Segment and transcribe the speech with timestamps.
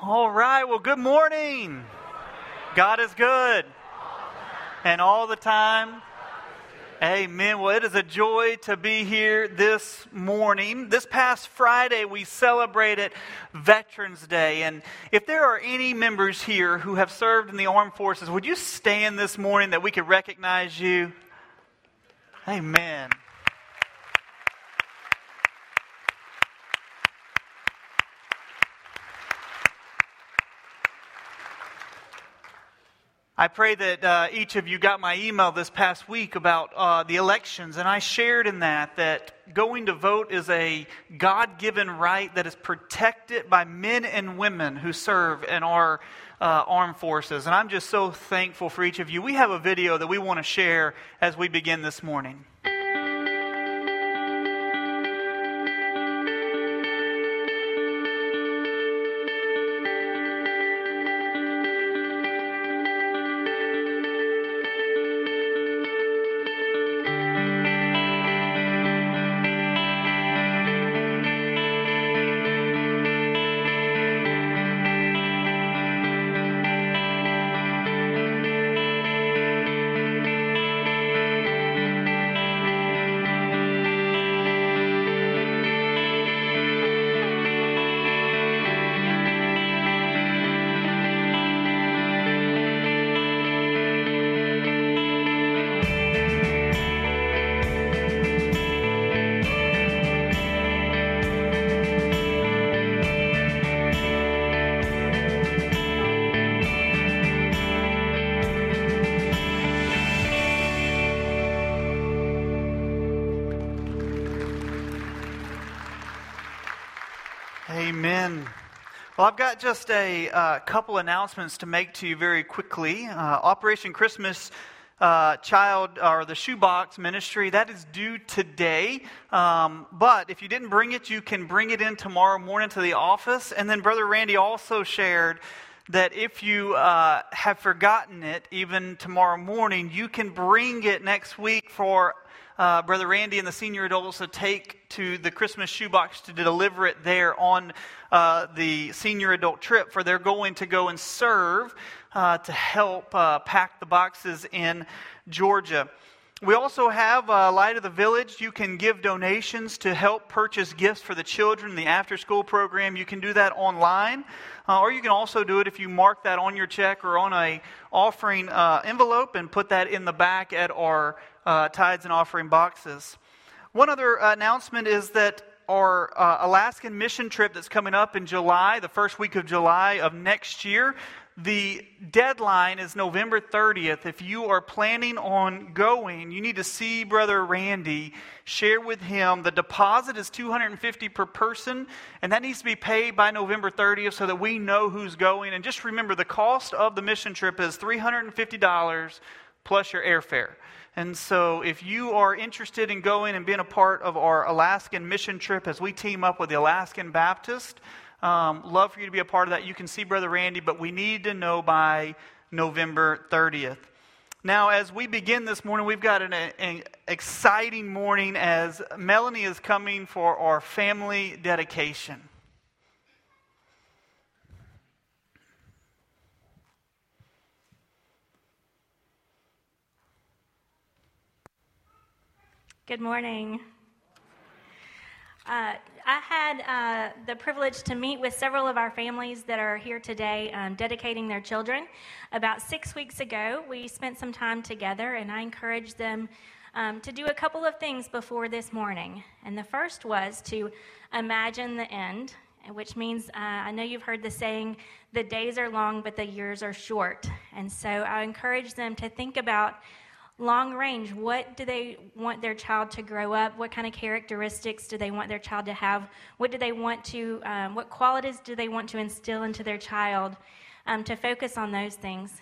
[0.00, 1.84] All right, well, good morning.
[2.76, 3.64] God is good.
[4.84, 6.02] And all the time.
[7.02, 7.58] Amen.
[7.58, 10.88] Well, it is a joy to be here this morning.
[10.88, 13.10] This past Friday, we celebrated
[13.52, 14.62] Veterans Day.
[14.62, 18.46] And if there are any members here who have served in the armed forces, would
[18.46, 21.12] you stand this morning that we could recognize you?
[22.46, 23.10] Amen.
[33.40, 37.04] I pray that uh, each of you got my email this past week about uh,
[37.04, 41.88] the elections, and I shared in that that going to vote is a God given
[41.88, 46.00] right that is protected by men and women who serve in our
[46.40, 47.46] uh, armed forces.
[47.46, 49.22] And I'm just so thankful for each of you.
[49.22, 52.44] We have a video that we want to share as we begin this morning.
[119.38, 123.06] Got just a uh, couple announcements to make to you very quickly.
[123.06, 124.50] Uh, Operation Christmas
[125.00, 129.04] uh, Child or the Shoebox Ministry that is due today.
[129.30, 132.80] Um, but if you didn't bring it, you can bring it in tomorrow morning to
[132.80, 133.52] the office.
[133.52, 135.38] And then Brother Randy also shared
[135.90, 141.38] that if you uh, have forgotten it, even tomorrow morning, you can bring it next
[141.38, 142.14] week for
[142.58, 146.86] uh, Brother Randy and the senior adults to take to the Christmas shoebox to deliver
[146.86, 147.72] it there on
[148.12, 151.74] uh, the senior adult trip, for they're going to go and serve
[152.12, 154.84] uh, to help uh, pack the boxes in
[155.28, 155.88] Georgia.
[156.40, 158.40] We also have uh, Light of the Village.
[158.40, 162.94] You can give donations to help purchase gifts for the children the after school program.
[162.94, 164.24] You can do that online,
[164.68, 167.18] uh, or you can also do it if you mark that on your check or
[167.18, 167.60] on a
[167.92, 172.48] offering uh, envelope and put that in the back at our uh, tithes and offering
[172.48, 173.18] boxes.
[173.72, 178.78] One other announcement is that our uh, Alaskan mission trip that's coming up in July,
[178.78, 180.94] the first week of July of next year,
[181.40, 184.06] the deadline is November 30th.
[184.06, 188.12] If you are planning on going, you need to see Brother Randy,
[188.42, 189.44] share with him.
[189.44, 191.86] The deposit is 250 per person,
[192.22, 195.54] and that needs to be paid by November 30th so that we know who's going.
[195.54, 199.20] And just remember the cost of the mission trip is $350
[199.62, 200.54] plus your airfare.
[200.96, 205.08] And so, if you are interested in going and being a part of our Alaskan
[205.08, 207.80] mission trip as we team up with the Alaskan Baptist,
[208.22, 209.64] um, love for you to be a part of that.
[209.64, 212.16] You can see Brother Randy, but we need to know by
[212.50, 213.78] November 30th.
[214.42, 219.58] Now, as we begin this morning, we've got an, an, exciting morning as Melanie is
[219.58, 222.22] coming for our family dedication.
[232.86, 233.60] Good morning.
[235.46, 235.74] Uh,
[236.10, 240.00] I had uh, the privilege to meet with several of our families that are here
[240.00, 241.86] today um, dedicating their children.
[242.32, 246.30] About six weeks ago, we spent some time together, and I encouraged them
[246.74, 249.22] um, to do a couple of things before this morning.
[249.44, 250.70] And the first was to
[251.12, 252.32] imagine the end,
[252.72, 254.78] which means uh, I know you've heard the saying,
[255.12, 257.28] the days are long, but the years are short.
[257.54, 259.74] And so I encouraged them to think about
[260.38, 263.58] long range what do they want their child to grow up?
[263.58, 266.08] What kind of characteristics do they want their child to have?
[266.36, 269.78] What do they want to um, what qualities do they want to instill into their
[269.78, 270.36] child
[270.86, 272.40] um, to focus on those things?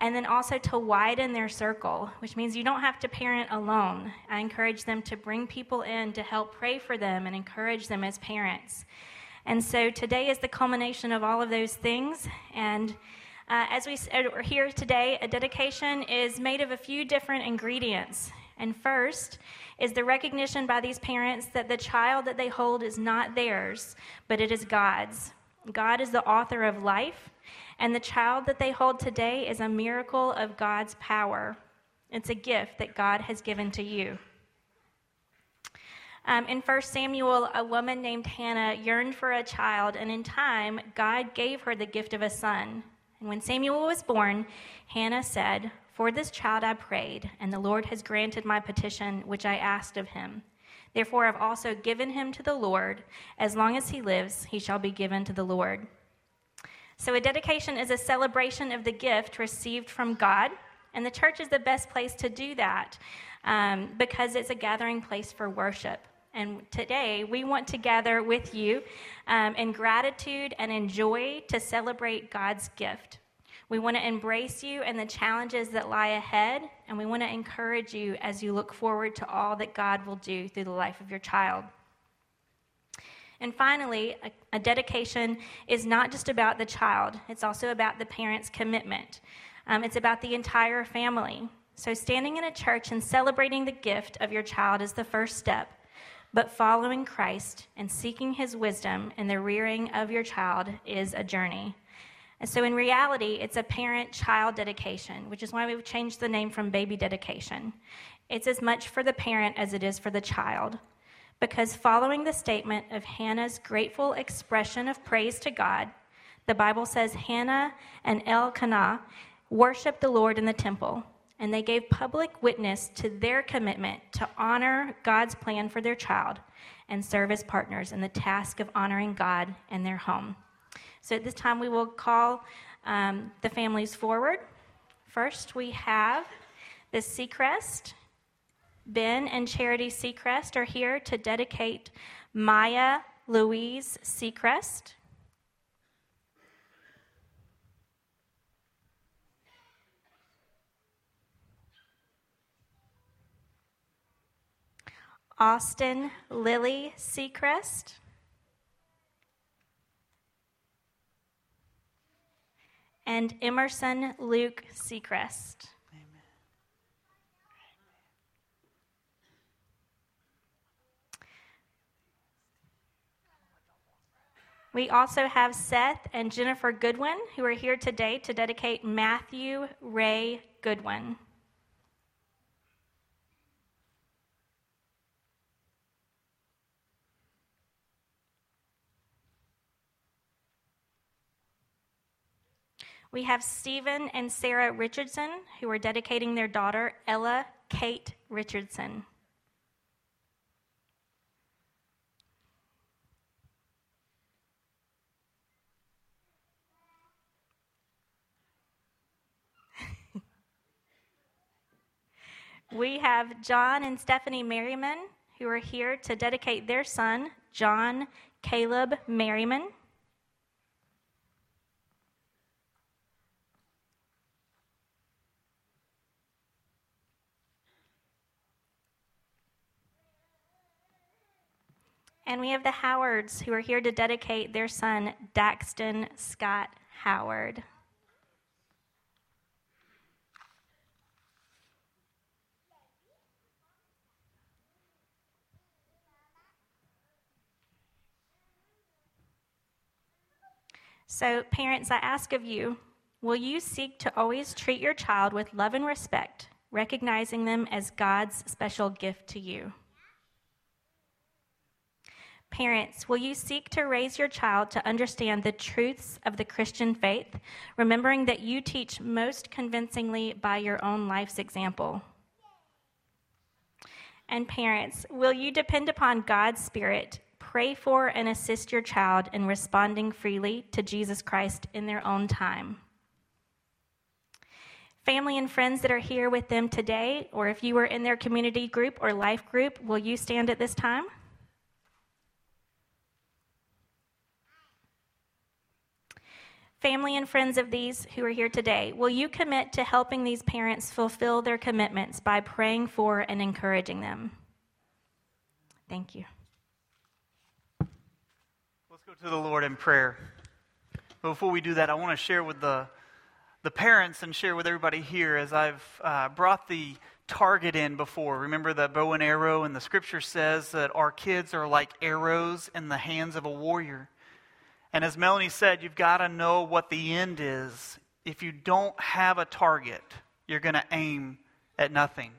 [0.00, 4.12] And then also to widen their circle which means you don't have to parent alone.
[4.30, 8.04] I encourage them to bring people in to help pray for them and encourage them
[8.04, 8.84] as parents.
[9.46, 12.94] And so today is the culmination of all of those things and
[13.48, 18.30] uh, as we are here today, a dedication is made of a few different ingredients.
[18.58, 19.38] And first
[19.78, 23.96] is the recognition by these parents that the child that they hold is not theirs,
[24.26, 25.32] but it is God's.
[25.72, 27.30] God is the author of life,
[27.78, 31.56] and the child that they hold today is a miracle of God's power.
[32.10, 34.18] It's a gift that God has given to you.
[36.26, 40.80] Um, in 1 Samuel, a woman named Hannah yearned for a child, and in time,
[40.94, 42.82] God gave her the gift of a son.
[43.20, 44.46] And when Samuel was born,
[44.86, 49.44] Hannah said, For this child I prayed, and the Lord has granted my petition which
[49.44, 50.42] I asked of him.
[50.94, 53.02] Therefore, I've also given him to the Lord.
[53.38, 55.86] As long as he lives, he shall be given to the Lord.
[56.96, 60.50] So, a dedication is a celebration of the gift received from God,
[60.94, 62.98] and the church is the best place to do that
[63.44, 66.00] um, because it's a gathering place for worship.
[66.38, 68.80] And today, we want to gather with you
[69.26, 73.18] um, in gratitude and in joy to celebrate God's gift.
[73.68, 77.28] We want to embrace you and the challenges that lie ahead, and we want to
[77.28, 81.00] encourage you as you look forward to all that God will do through the life
[81.00, 81.64] of your child.
[83.40, 88.06] And finally, a, a, dedication is not just about the child, it's also about the
[88.06, 89.22] parent's commitment.
[89.66, 91.48] Um, it's about the entire family.
[91.74, 95.36] So, standing in a church and celebrating the gift of your child is the first
[95.36, 95.72] step.
[96.34, 101.24] But following Christ and seeking his wisdom in the rearing of your child is a
[101.24, 101.74] journey.
[102.40, 106.28] And so, in reality, it's a parent child dedication, which is why we've changed the
[106.28, 107.72] name from baby dedication.
[108.28, 110.78] It's as much for the parent as it is for the child.
[111.40, 115.88] Because following the statement of Hannah's grateful expression of praise to God,
[116.46, 117.72] the Bible says Hannah
[118.04, 119.00] and Elkanah
[119.50, 121.02] worshiped the Lord in the temple,
[121.38, 126.40] and they gave public witness to their commitment to honor God's plan for their child
[126.88, 130.34] and serve as partners in the task of honoring God and their home.
[131.00, 132.44] So at this time, we will call
[132.84, 134.40] um, the families forward.
[135.06, 136.26] First, we have
[136.92, 137.94] the Seacrest.
[138.86, 141.90] Ben and Charity Seacrest are here to dedicate
[142.32, 144.94] Maya Louise Seacrest.
[155.40, 157.94] Austin Lily Seacrest.
[163.08, 165.66] and Emerson Luke Seacrest.
[174.74, 180.42] We also have Seth and Jennifer Goodwin, who are here today to dedicate Matthew Ray
[180.60, 181.16] Goodwin.
[193.10, 199.06] We have Stephen and Sarah Richardson, who are dedicating their daughter, Ella Kate Richardson.
[212.72, 214.98] we have John and Stephanie Merriman,
[215.38, 218.06] who are here to dedicate their son, John
[218.42, 219.68] Caleb Merriman.
[232.28, 236.68] And we have the Howards who are here to dedicate their son, Daxton Scott
[237.02, 237.62] Howard.
[251.06, 252.76] So, parents, I ask of you,
[253.22, 257.90] will you seek to always treat your child with love and respect, recognizing them as
[257.90, 259.72] God's special gift to you?
[262.50, 266.94] Parents, will you seek to raise your child to understand the truths of the Christian
[266.94, 267.38] faith,
[267.76, 272.02] remembering that you teach most convincingly by your own life's example?
[274.28, 279.46] And parents, will you depend upon God's Spirit, pray for and assist your child in
[279.46, 282.78] responding freely to Jesus Christ in their own time?
[285.04, 288.16] Family and friends that are here with them today, or if you were in their
[288.16, 291.04] community group or life group, will you stand at this time?
[296.80, 300.44] Family and friends of these who are here today, will you commit to helping these
[300.44, 304.30] parents fulfill their commitments by praying for and encouraging them?
[305.88, 306.24] Thank you.
[307.80, 310.18] Let's go to the Lord in prayer.
[311.20, 312.86] But before we do that, I want to share with the,
[313.64, 316.94] the parents and share with everybody here as I've uh, brought the
[317.26, 318.38] target in before.
[318.38, 322.70] Remember the bow and arrow, and the scripture says that our kids are like arrows
[322.72, 324.08] in the hands of a warrior.
[324.92, 327.98] And as Melanie said, you've got to know what the end is.
[328.24, 330.02] If you don't have a target,
[330.46, 331.38] you're going to aim
[331.78, 332.32] at nothing.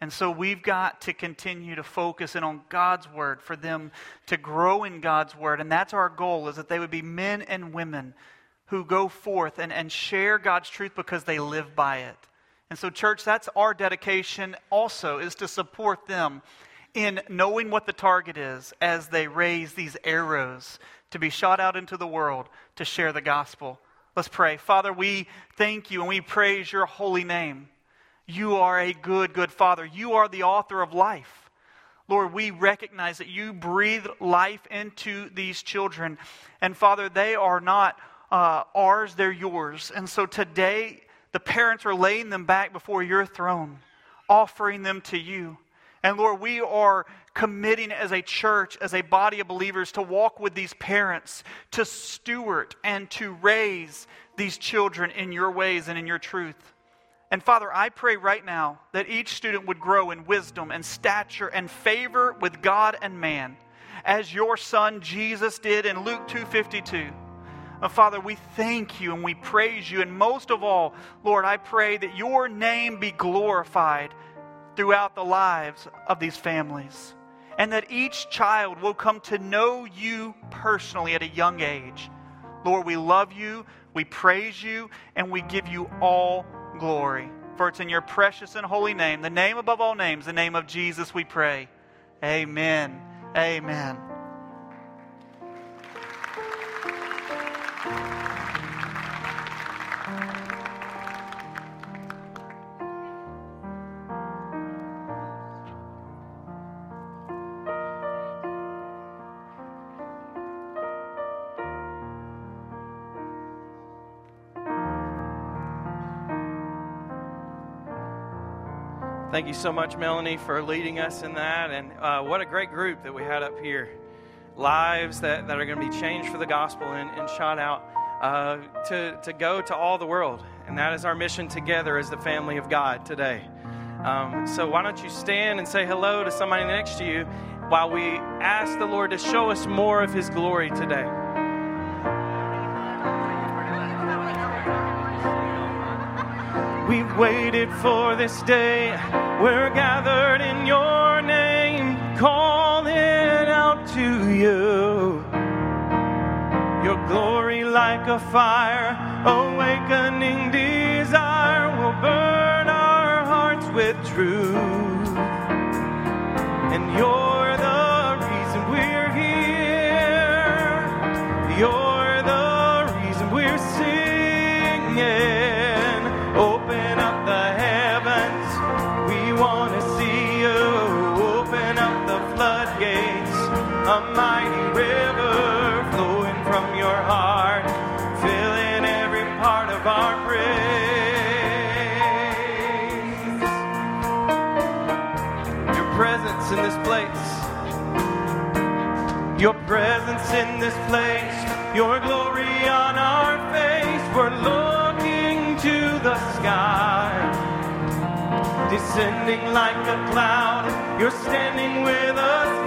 [0.00, 3.92] And so we've got to continue to focus in on God's word for them
[4.26, 5.60] to grow in God's word.
[5.60, 8.14] And that's our goal is that they would be men and women
[8.66, 12.16] who go forth and, and share God's truth because they live by it.
[12.68, 16.42] And so, church, that's our dedication also, is to support them
[16.96, 20.78] in knowing what the target is as they raise these arrows
[21.10, 23.78] to be shot out into the world to share the gospel.
[24.16, 24.56] Let's pray.
[24.56, 27.68] Father, we thank you and we praise your holy name.
[28.26, 29.84] You are a good, good Father.
[29.84, 31.50] You are the author of life.
[32.08, 36.16] Lord, we recognize that you breathe life into these children.
[36.62, 37.98] And Father, they are not
[38.30, 39.92] uh, ours, they're yours.
[39.94, 43.80] And so today, the parents are laying them back before your throne,
[44.30, 45.58] offering them to you.
[46.06, 50.38] And Lord, we are committing as a church, as a body of believers, to walk
[50.38, 56.06] with these parents, to steward and to raise these children in your ways and in
[56.06, 56.74] your truth.
[57.32, 61.48] And Father, I pray right now that each student would grow in wisdom and stature
[61.48, 63.56] and favor with God and man,
[64.04, 67.08] as your son Jesus did in Luke 252.
[67.82, 70.02] Uh, Father, we thank you and we praise you.
[70.02, 70.94] And most of all,
[71.24, 74.14] Lord, I pray that your name be glorified
[74.76, 77.14] throughout the lives of these families.
[77.58, 82.10] And that each child will come to know you personally at a young age.
[82.64, 83.64] Lord, we love you,
[83.94, 86.44] we praise you, and we give you all
[86.78, 87.30] glory.
[87.56, 90.54] For it's in your precious and holy name, the name above all names, the name
[90.54, 91.68] of Jesus, we pray.
[92.22, 93.00] Amen.
[93.34, 94.15] Amen.
[119.36, 121.70] Thank you so much, Melanie, for leading us in that.
[121.70, 123.90] And uh, what a great group that we had up here.
[124.56, 127.84] Lives that, that are going to be changed for the gospel and, and shot out
[128.22, 130.42] uh, to, to go to all the world.
[130.66, 133.46] And that is our mission together as the family of God today.
[134.02, 137.24] Um, so why don't you stand and say hello to somebody next to you
[137.68, 141.04] while we ask the Lord to show us more of His glory today.
[146.88, 148.96] We've waited for this day.
[149.40, 155.22] We're gathered in your name, calling out to you.
[156.82, 165.08] Your glory like a fire, awakening desire will burn our hearts with truth.
[166.72, 167.25] And you're
[199.66, 201.34] presence in this place,
[201.74, 204.02] your glory on our face.
[204.14, 207.10] We're looking to the sky,
[208.70, 211.00] descending like a cloud.
[211.00, 212.65] You're standing with us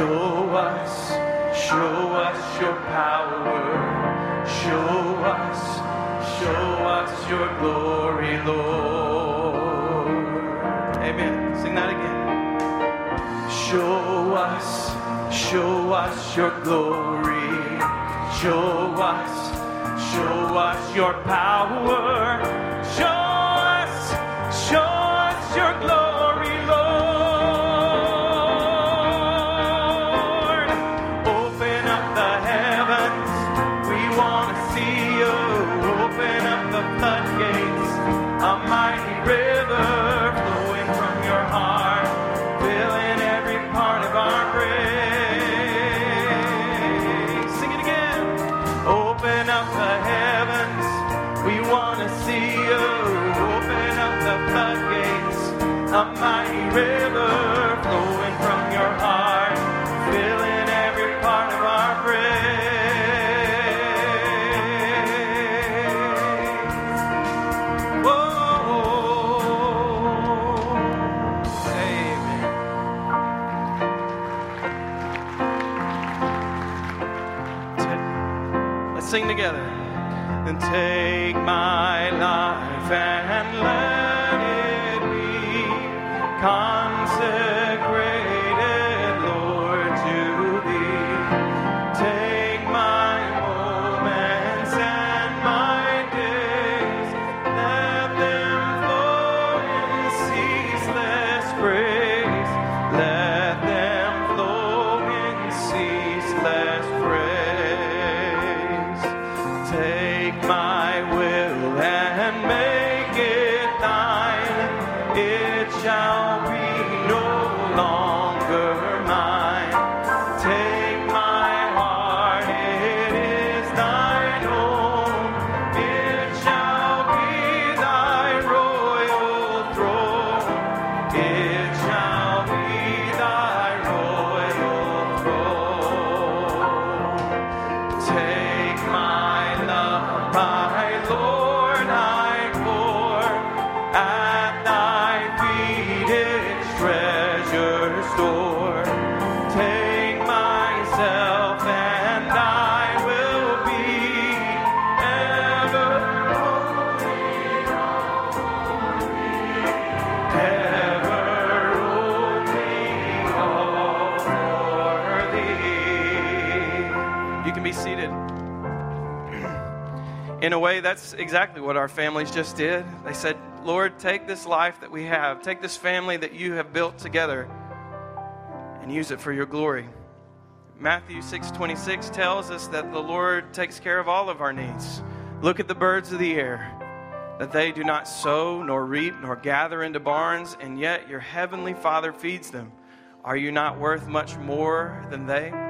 [0.00, 1.12] Show us,
[1.68, 3.60] show us your power.
[4.46, 4.88] Show
[5.36, 5.60] us,
[6.38, 10.08] show us your glory, Lord.
[11.04, 11.54] Amen.
[11.60, 12.18] Sing that again.
[13.50, 14.88] Show us,
[15.30, 17.50] show us your glory.
[18.40, 19.32] Show us,
[20.14, 22.59] show us your power.
[56.74, 59.58] River flowing from your heart,
[60.12, 62.26] filling every part of our praise.
[68.06, 68.18] Whoa,
[71.66, 72.94] amen.
[78.94, 79.64] Let's sing together.
[80.46, 83.99] and take my life and let
[170.90, 172.84] that's exactly what our families just did.
[173.04, 176.72] They said, Lord, take this life that we have, take this family that you have
[176.72, 177.48] built together,
[178.82, 179.88] and use it for your glory.
[180.80, 185.00] Matthew 6:26 tells us that the Lord takes care of all of our needs.
[185.42, 186.68] Look at the birds of the air,
[187.38, 191.74] that they do not sow nor reap nor gather into barns, and yet your heavenly
[191.74, 192.72] Father feeds them.
[193.22, 195.69] Are you not worth much more than they?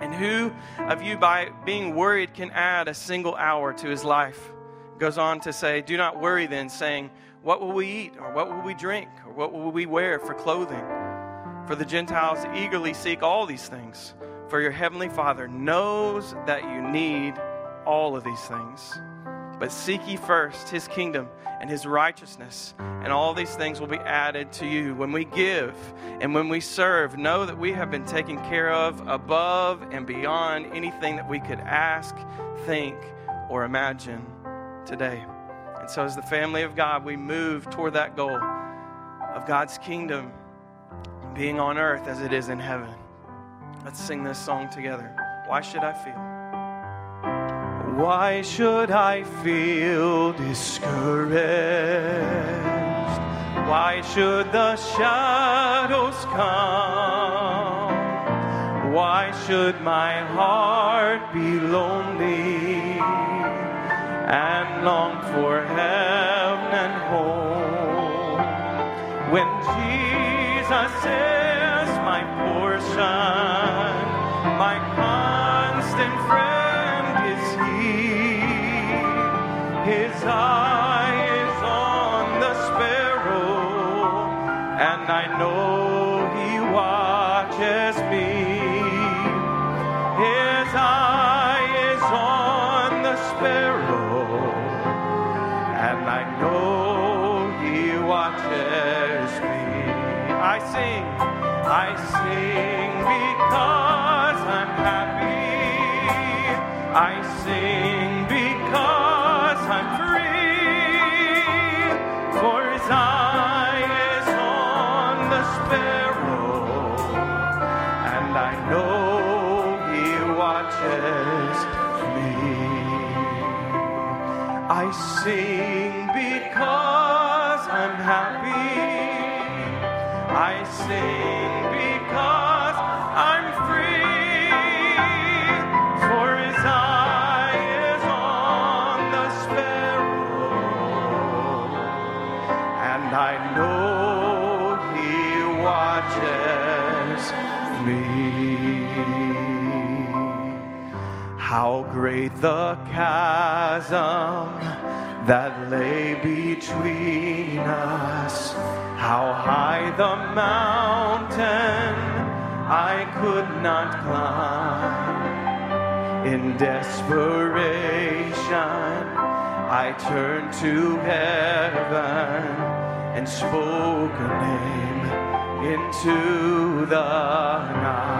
[0.00, 4.50] And who of you, by being worried, can add a single hour to his life?
[4.98, 7.10] Goes on to say, Do not worry then, saying,
[7.42, 8.12] What will we eat?
[8.18, 9.08] Or what will we drink?
[9.26, 10.84] Or what will we wear for clothing?
[11.66, 14.14] For the Gentiles eagerly seek all these things.
[14.48, 17.34] For your heavenly Father knows that you need
[17.86, 18.98] all of these things.
[19.60, 21.28] But seek ye first his kingdom
[21.60, 24.94] and his righteousness, and all these things will be added to you.
[24.94, 25.76] When we give
[26.22, 30.72] and when we serve, know that we have been taken care of above and beyond
[30.74, 32.16] anything that we could ask,
[32.64, 32.96] think,
[33.50, 34.24] or imagine
[34.86, 35.22] today.
[35.78, 38.40] And so, as the family of God, we move toward that goal
[39.34, 40.32] of God's kingdom
[41.34, 42.94] being on earth as it is in heaven.
[43.84, 45.14] Let's sing this song together.
[45.46, 46.29] Why should I feel?
[47.96, 51.40] Why should I feel discouraged?
[53.68, 57.90] Why should the shadows come?
[58.92, 62.98] Why should my heart be lonely
[64.26, 68.40] and long for heaven and home?
[69.32, 73.89] When Jesus is my portion,
[80.24, 84.30] eye is on the sparrow
[84.90, 88.28] and I know he watches me
[90.24, 94.50] his eye is on the sparrow
[95.88, 99.60] and I know he watches me.
[100.54, 101.04] I sing,
[101.84, 105.40] I sing because I'm happy.
[107.08, 107.12] I
[107.44, 107.99] sing
[124.90, 128.74] I sing because I'm happy.
[130.34, 132.78] I sing because
[133.30, 134.50] I'm free.
[136.08, 137.60] For his eye
[137.94, 140.58] is on the sparrow,
[142.92, 145.14] and I know he
[145.62, 147.22] watches
[147.86, 149.29] me.
[151.50, 154.54] How great the chasm
[155.26, 158.52] that lay between us.
[158.96, 161.94] How high the mountain
[162.70, 165.26] I could not climb.
[166.32, 167.66] In desperation,
[169.82, 172.46] I turned to heaven
[173.16, 177.08] and spoke a name into the
[177.82, 178.19] night.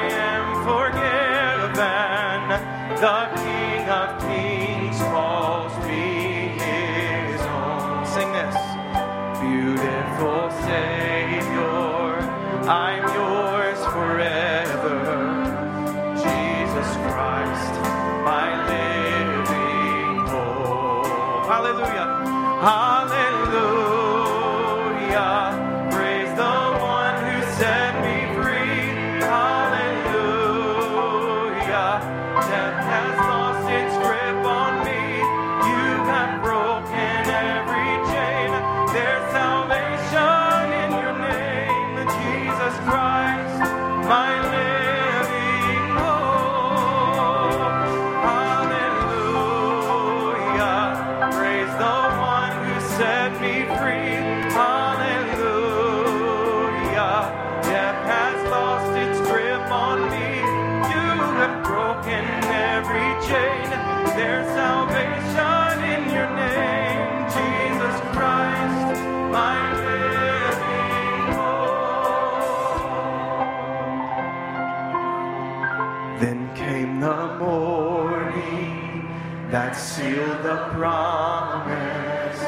[22.61, 23.00] Hallelujah.
[80.81, 82.41] Promise.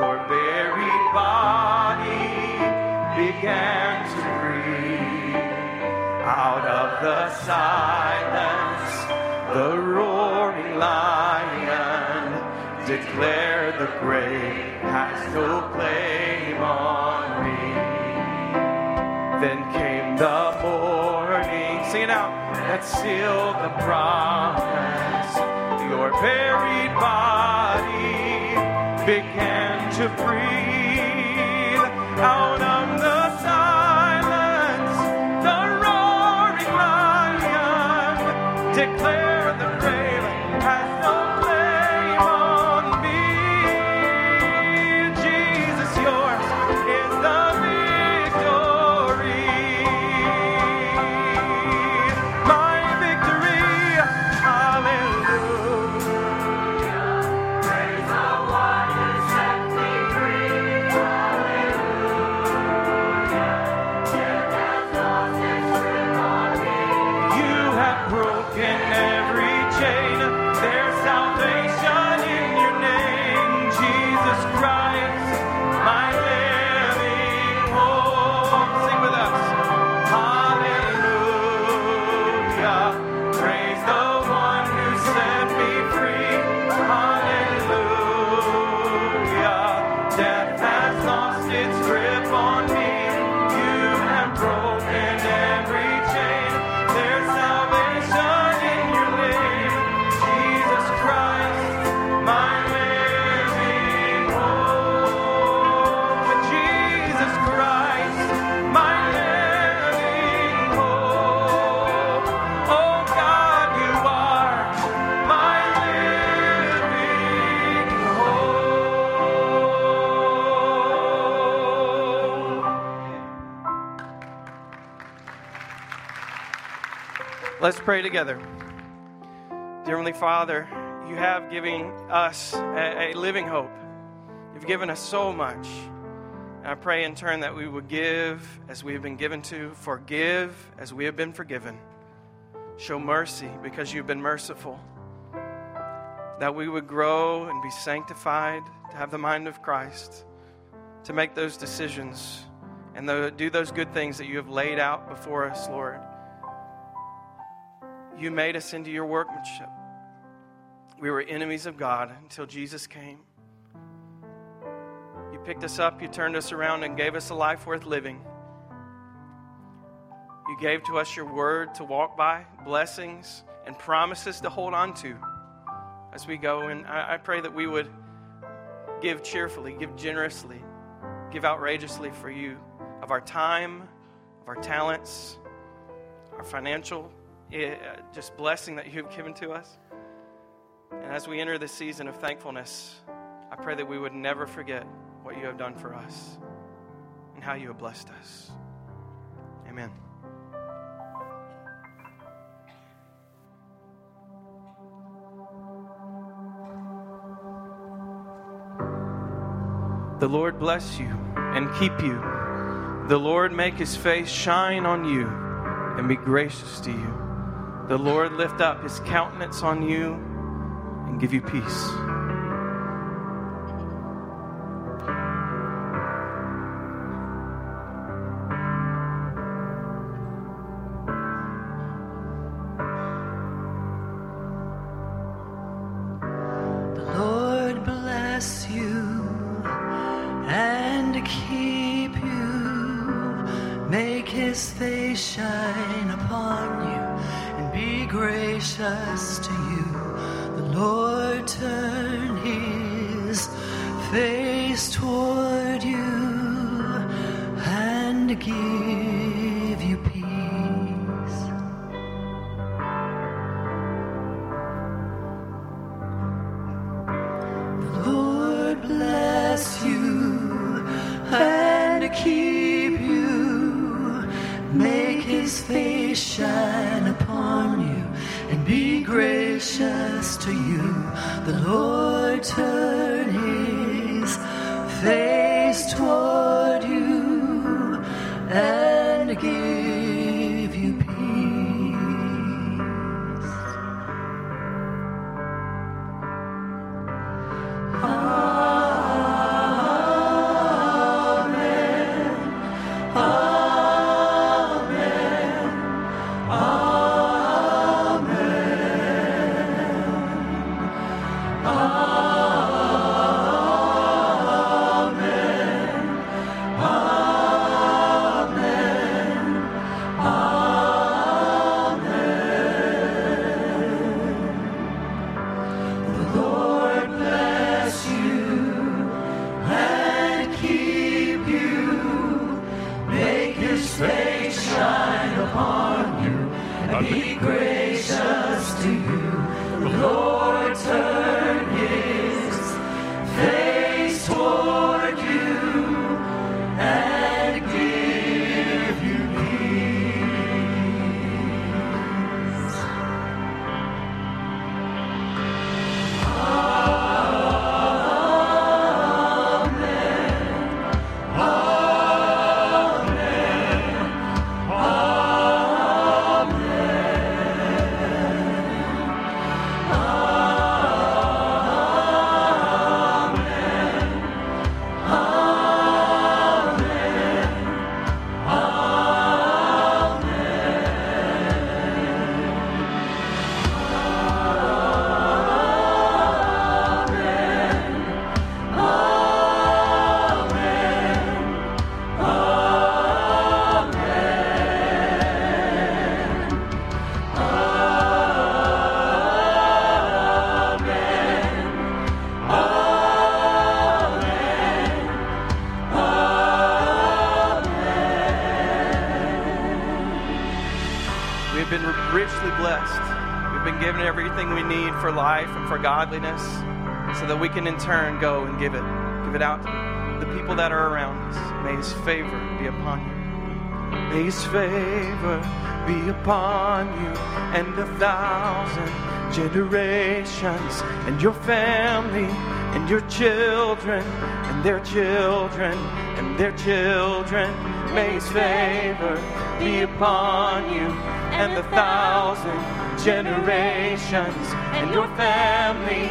[0.00, 2.32] Your buried body
[3.20, 5.36] began to breathe.
[6.24, 8.92] Out of the silence,
[9.52, 12.24] the roaring lion
[12.86, 17.64] declared the grave has no claim on me.
[19.42, 25.34] Then came the morning, sing it out, that sealed the promise.
[25.90, 27.23] Your buried body
[29.96, 30.73] to breathe
[127.64, 128.36] Let's pray together.
[129.48, 130.68] Dear Heavenly Father,
[131.08, 133.70] you have given us a, a living hope.
[134.52, 135.66] You've given us so much.
[136.58, 139.70] And I pray in turn that we would give as we have been given to,
[139.76, 141.78] forgive as we have been forgiven,
[142.76, 144.78] show mercy because you've been merciful,
[145.32, 150.26] that we would grow and be sanctified, to have the mind of Christ,
[151.04, 152.44] to make those decisions
[152.94, 155.98] and do those good things that you have laid out before us, Lord.
[158.18, 159.68] You made us into your workmanship.
[161.00, 163.18] We were enemies of God until Jesus came.
[165.32, 168.24] You picked us up, you turned us around, and gave us a life worth living.
[170.48, 174.94] You gave to us your word to walk by, blessings, and promises to hold on
[174.94, 175.16] to
[176.12, 176.68] as we go.
[176.68, 177.90] And I, I pray that we would
[179.02, 180.62] give cheerfully, give generously,
[181.32, 182.56] give outrageously for you
[183.02, 183.82] of our time,
[184.42, 185.38] of our talents,
[186.36, 187.10] our financial
[187.54, 187.76] Uh,
[188.12, 189.78] just blessing that you've given to us.
[190.90, 192.96] And as we enter this season of thankfulness,
[193.52, 194.84] I pray that we would never forget
[195.22, 196.36] what you have done for us
[197.36, 198.50] and how you have blessed us.
[199.68, 199.92] Amen.
[210.18, 212.20] The Lord bless you and keep you.
[213.08, 217.33] The Lord make his face shine on you and be gracious to you.
[217.88, 220.14] The Lord lift up his countenance on you
[221.06, 221.90] and give you peace.
[248.64, 249.83] Godliness
[417.24, 418.84] so that we can in turn go and give it.
[419.24, 421.64] Give it out to the people that are around us.
[421.64, 424.10] May his favor be upon you.
[424.12, 425.38] May his favor
[425.86, 427.08] be upon you
[427.56, 428.92] and a thousand
[429.32, 432.28] generations and your family
[432.76, 435.78] and your children and their children
[436.18, 437.48] and their children.
[437.94, 439.16] May his favor
[439.58, 440.88] be upon you
[441.40, 442.60] and the thousand
[443.02, 446.10] generations and your family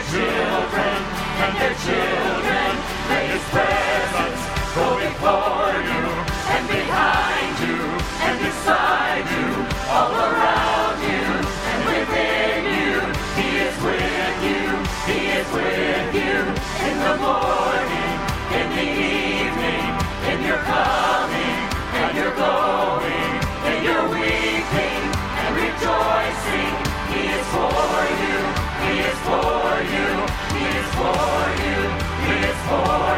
[0.11, 0.97] children
[1.39, 2.71] and their children.
[3.31, 4.41] His presence
[4.75, 6.03] before you
[6.51, 7.79] and behind you
[8.27, 9.47] and beside you,
[9.87, 11.27] all around you
[11.71, 12.95] and within you.
[13.39, 14.63] He is with you,
[15.07, 16.39] he is with you
[16.87, 18.15] in the morning,
[18.59, 19.87] in the evening,
[20.27, 21.59] in your coming
[22.03, 23.31] and your going,
[23.71, 25.03] in your weeping
[25.39, 26.75] and rejoicing.
[27.15, 27.90] He is for
[30.97, 31.79] for you,
[32.35, 33.10] is for you,